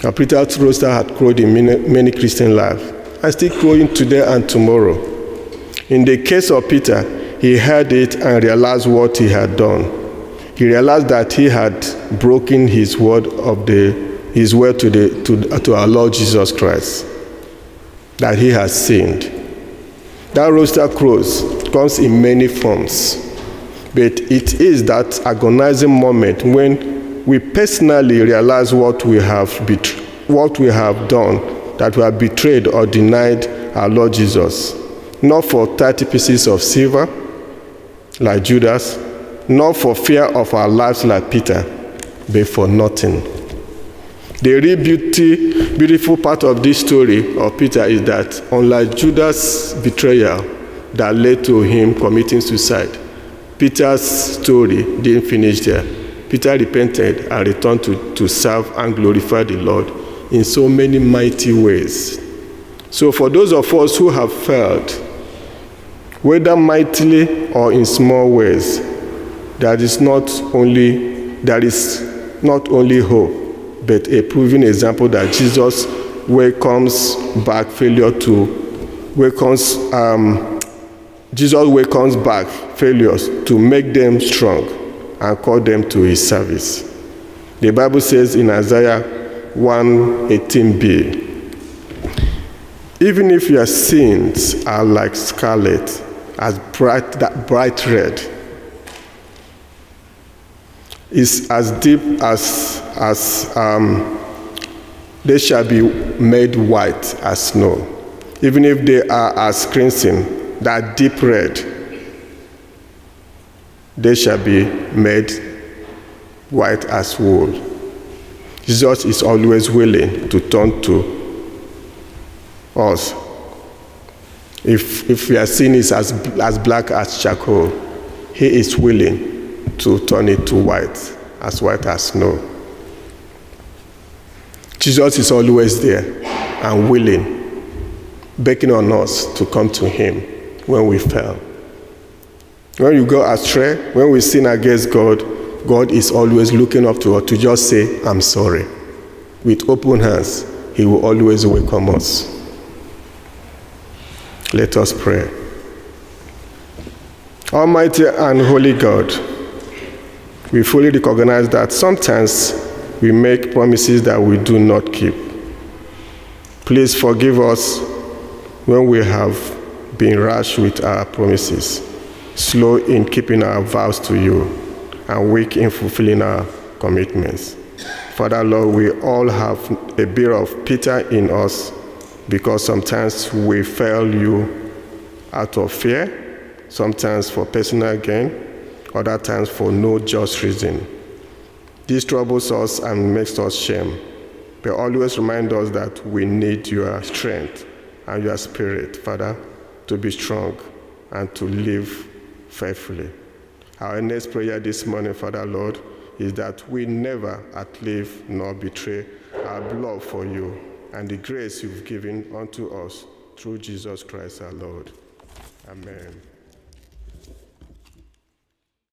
Now, 0.02 0.12
Peter's 0.12 0.58
roster 0.58 0.88
had 0.88 1.14
crowed 1.16 1.38
in 1.38 1.52
many, 1.52 1.76
many 1.76 2.10
Christian 2.10 2.56
lives 2.56 2.82
and 3.22 3.30
still 3.30 3.60
crowing 3.60 3.92
today 3.92 4.26
and 4.26 4.48
tomorrow. 4.48 4.94
In 5.90 6.06
the 6.06 6.22
case 6.22 6.50
of 6.50 6.66
Peter, 6.70 7.02
he 7.38 7.58
heard 7.58 7.92
it 7.92 8.14
and 8.14 8.42
realized 8.42 8.86
what 8.86 9.18
he 9.18 9.28
had 9.28 9.56
done. 9.56 9.84
He 10.56 10.64
realized 10.64 11.08
that 11.08 11.34
he 11.34 11.50
had 11.50 11.86
broken 12.18 12.66
his 12.66 12.96
word 12.96 13.26
of 13.26 13.66
the 13.66 14.09
his 14.32 14.54
word 14.54 14.78
to, 14.80 14.90
the, 14.90 15.22
to, 15.24 15.58
to 15.60 15.74
our 15.74 15.86
Lord 15.86 16.12
Jesus 16.12 16.52
Christ, 16.52 17.06
that 18.18 18.38
he 18.38 18.48
has 18.48 18.74
sinned. 18.86 19.22
That 20.34 20.52
rooster 20.52 20.88
crows 20.88 21.42
comes 21.72 21.98
in 21.98 22.22
many 22.22 22.46
forms. 22.46 23.16
But 23.94 24.20
it 24.30 24.60
is 24.60 24.84
that 24.84 25.20
agonizing 25.26 25.90
moment 25.90 26.44
when 26.44 27.24
we 27.26 27.38
personally 27.38 28.20
realize 28.20 28.72
what 28.72 29.04
we 29.04 29.16
have 29.16 29.50
bet- 29.66 29.96
what 30.28 30.58
we 30.60 30.68
have 30.68 31.08
done, 31.08 31.76
that 31.78 31.96
we 31.96 32.02
have 32.02 32.18
betrayed 32.18 32.68
or 32.68 32.86
denied 32.86 33.46
our 33.76 33.88
Lord 33.88 34.12
Jesus, 34.12 34.74
not 35.22 35.44
for 35.44 35.66
30 35.76 36.04
pieces 36.06 36.46
of 36.46 36.62
silver, 36.62 37.08
like 38.20 38.44
Judas, 38.44 38.96
not 39.48 39.76
for 39.76 39.96
fear 39.96 40.24
of 40.26 40.54
our 40.54 40.68
lives, 40.68 41.04
like 41.04 41.30
Peter, 41.30 41.64
but 42.32 42.48
for 42.48 42.68
nothing. 42.68 43.39
The 44.42 44.54
real 44.58 44.76
beauty, 44.82 45.76
beautiful 45.76 46.16
part 46.16 46.44
of 46.44 46.62
this 46.62 46.80
story 46.80 47.36
of 47.36 47.58
Peter 47.58 47.84
is 47.84 48.00
that, 48.04 48.42
unlike 48.50 48.94
Judas' 48.96 49.74
betrayal 49.74 50.40
that 50.94 51.14
led 51.14 51.44
to 51.44 51.60
him 51.60 51.94
committing 51.94 52.40
suicide, 52.40 52.98
Peter's 53.58 54.00
story 54.00 54.82
didn't 55.02 55.28
finish 55.28 55.60
there. 55.60 55.84
Peter 56.30 56.52
repented 56.56 57.26
and 57.30 57.48
returned 57.48 57.82
to, 57.82 58.14
to 58.14 58.26
serve 58.28 58.66
and 58.78 58.96
glorify 58.96 59.42
the 59.44 59.58
Lord 59.58 59.88
in 60.32 60.42
so 60.42 60.70
many 60.70 60.98
mighty 60.98 61.52
ways. 61.52 62.18
So, 62.90 63.12
for 63.12 63.28
those 63.28 63.52
of 63.52 63.70
us 63.74 63.98
who 63.98 64.08
have 64.08 64.32
failed, 64.32 64.90
whether 66.22 66.56
mightily 66.56 67.52
or 67.52 67.74
in 67.74 67.84
small 67.84 68.30
ways, 68.30 68.78
there 69.58 69.74
is 69.78 70.00
not 70.00 70.30
only 70.54 71.34
there 71.42 71.62
is 71.62 72.00
not 72.42 72.70
only 72.70 73.00
hope, 73.00 73.49
but 73.86 74.08
a 74.08 74.22
proven 74.22 74.62
example 74.62 75.08
that 75.08 75.32
Jesus 75.32 75.86
welcomes 76.28 77.16
back 77.44 77.68
failure 77.68 78.16
to 78.20 79.12
welcomes 79.16 79.76
um, 79.92 80.60
Jesus 81.32 81.66
welcomes 81.66 82.16
back 82.16 82.46
failures 82.76 83.28
to 83.44 83.58
make 83.58 83.92
them 83.92 84.20
strong 84.20 84.68
and 85.20 85.38
call 85.38 85.60
them 85.60 85.88
to 85.90 86.00
his 86.02 86.26
service. 86.26 86.82
The 87.60 87.70
Bible 87.70 88.00
says 88.00 88.34
in 88.34 88.50
Isaiah 88.50 89.02
118b, 89.54 91.28
even 93.00 93.30
if 93.30 93.48
your 93.48 93.66
sins 93.66 94.64
are 94.66 94.84
like 94.84 95.14
scarlet, 95.14 96.02
as 96.38 96.58
bright, 96.72 97.12
that 97.12 97.46
bright 97.46 97.86
red, 97.86 98.18
is 101.10 101.50
as 101.50 101.72
deep 101.80 102.00
as, 102.22 102.80
as 102.96 103.56
um, 103.56 104.18
they 105.24 105.38
shall 105.38 105.66
be 105.66 105.82
made 106.20 106.56
white 106.56 107.14
as 107.22 107.48
snow. 107.48 107.96
Even 108.42 108.64
if 108.64 108.84
they 108.86 109.06
are 109.08 109.36
as 109.38 109.66
crimson, 109.66 110.58
that 110.60 110.96
deep 110.96 111.20
red, 111.22 111.58
they 113.96 114.14
shall 114.14 114.42
be 114.42 114.64
made 114.92 115.30
white 116.50 116.84
as 116.86 117.18
wool. 117.18 117.48
Jesus 118.64 119.04
is 119.04 119.22
always 119.22 119.70
willing 119.70 120.28
to 120.28 120.40
turn 120.48 120.80
to 120.82 121.16
us. 122.76 123.12
If, 124.62 125.08
if 125.10 125.28
your 125.28 125.46
sin 125.46 125.74
is 125.74 125.90
as, 125.90 126.12
as 126.12 126.58
black 126.58 126.90
as 126.90 127.20
charcoal, 127.20 127.68
he 128.34 128.46
is 128.46 128.76
willing 128.76 129.39
to 129.78 130.04
turn 130.06 130.28
it 130.28 130.46
to 130.48 130.54
white, 130.54 131.16
as 131.40 131.62
white 131.62 131.86
as 131.86 132.04
snow. 132.04 132.46
Jesus 134.78 135.18
is 135.18 135.30
always 135.30 135.80
there 135.82 136.22
and 136.64 136.90
willing, 136.90 137.64
begging 138.38 138.70
on 138.70 138.90
us 138.92 139.32
to 139.34 139.44
come 139.46 139.70
to 139.72 139.88
him 139.88 140.20
when 140.66 140.86
we 140.86 140.98
fail. 140.98 141.34
When 142.78 142.94
you 142.94 143.04
go 143.04 143.30
astray, 143.30 143.92
when 143.92 144.10
we 144.10 144.22
sin 144.22 144.46
against 144.46 144.90
God, 144.90 145.18
God 145.66 145.90
is 145.90 146.10
always 146.10 146.50
looking 146.52 146.86
up 146.86 146.98
to 147.00 147.16
us 147.16 147.24
to 147.28 147.36
just 147.36 147.68
say, 147.68 148.02
I'm 148.04 148.22
sorry. 148.22 148.64
With 149.44 149.68
open 149.68 150.00
hands, 150.00 150.46
He 150.74 150.86
will 150.86 151.04
always 151.04 151.46
welcome 151.46 151.90
us. 151.90 152.26
Let 154.54 154.76
us 154.76 154.92
pray. 154.92 155.30
Almighty 157.52 158.06
and 158.06 158.40
holy 158.40 158.72
God, 158.72 159.10
we 160.52 160.62
fully 160.62 160.90
recognize 160.90 161.48
that 161.50 161.72
sometimes 161.72 162.54
we 163.00 163.12
make 163.12 163.52
promises 163.52 164.02
that 164.02 164.20
we 164.20 164.36
do 164.36 164.58
not 164.58 164.92
keep. 164.92 165.14
Please 166.64 166.98
forgive 166.98 167.38
us 167.40 167.78
when 168.66 168.86
we 168.86 169.04
have 169.04 169.56
been 169.96 170.18
rash 170.18 170.58
with 170.58 170.84
our 170.84 171.04
promises, 171.04 171.86
slow 172.34 172.76
in 172.76 173.04
keeping 173.04 173.42
our 173.42 173.62
vows 173.62 174.00
to 174.00 174.18
you, 174.18 174.42
and 175.08 175.32
weak 175.32 175.56
in 175.56 175.70
fulfilling 175.70 176.22
our 176.22 176.46
commitments. 176.78 177.56
Father, 178.14 178.44
Lord, 178.44 178.74
we 178.74 178.90
all 179.00 179.28
have 179.28 179.70
a 179.98 180.06
bit 180.06 180.30
of 180.30 180.64
Peter 180.64 181.00
in 181.10 181.30
us 181.30 181.72
because 182.28 182.64
sometimes 182.64 183.32
we 183.32 183.62
fail 183.62 184.12
you 184.12 184.72
out 185.32 185.56
of 185.56 185.72
fear, 185.72 186.56
sometimes 186.68 187.30
for 187.30 187.46
personal 187.46 187.96
gain, 187.96 188.49
other 188.94 189.18
times 189.18 189.48
for 189.48 189.70
no 189.70 189.98
just 189.98 190.42
reason. 190.42 190.86
This 191.86 192.04
troubles 192.04 192.50
us 192.52 192.78
and 192.78 193.14
makes 193.14 193.38
us 193.38 193.54
shame. 193.54 193.98
But 194.62 194.72
always 194.72 195.18
remind 195.18 195.52
us 195.52 195.70
that 195.70 196.06
we 196.06 196.24
need 196.24 196.68
your 196.68 197.02
strength 197.02 197.66
and 198.06 198.22
your 198.22 198.36
spirit, 198.36 198.96
Father, 198.96 199.36
to 199.86 199.96
be 199.96 200.10
strong 200.10 200.58
and 201.12 201.34
to 201.34 201.46
live 201.46 201.88
faithfully. 202.48 203.10
Our 203.80 204.02
next 204.02 204.30
prayer 204.30 204.60
this 204.60 204.84
morning, 204.84 205.14
Father 205.14 205.46
Lord, 205.46 205.80
is 206.18 206.34
that 206.34 206.68
we 206.68 206.84
never 206.84 207.42
outlive 207.56 208.28
nor 208.28 208.52
betray 208.52 209.06
our 209.46 209.60
love 209.72 210.04
for 210.04 210.26
you 210.26 210.60
and 210.92 211.08
the 211.08 211.16
grace 211.16 211.62
you've 211.62 211.84
given 211.84 212.30
unto 212.36 212.68
us 212.84 213.04
through 213.36 213.58
Jesus 213.58 214.02
Christ 214.02 214.42
our 214.42 214.52
Lord. 214.52 214.92
Amen. 215.68 216.29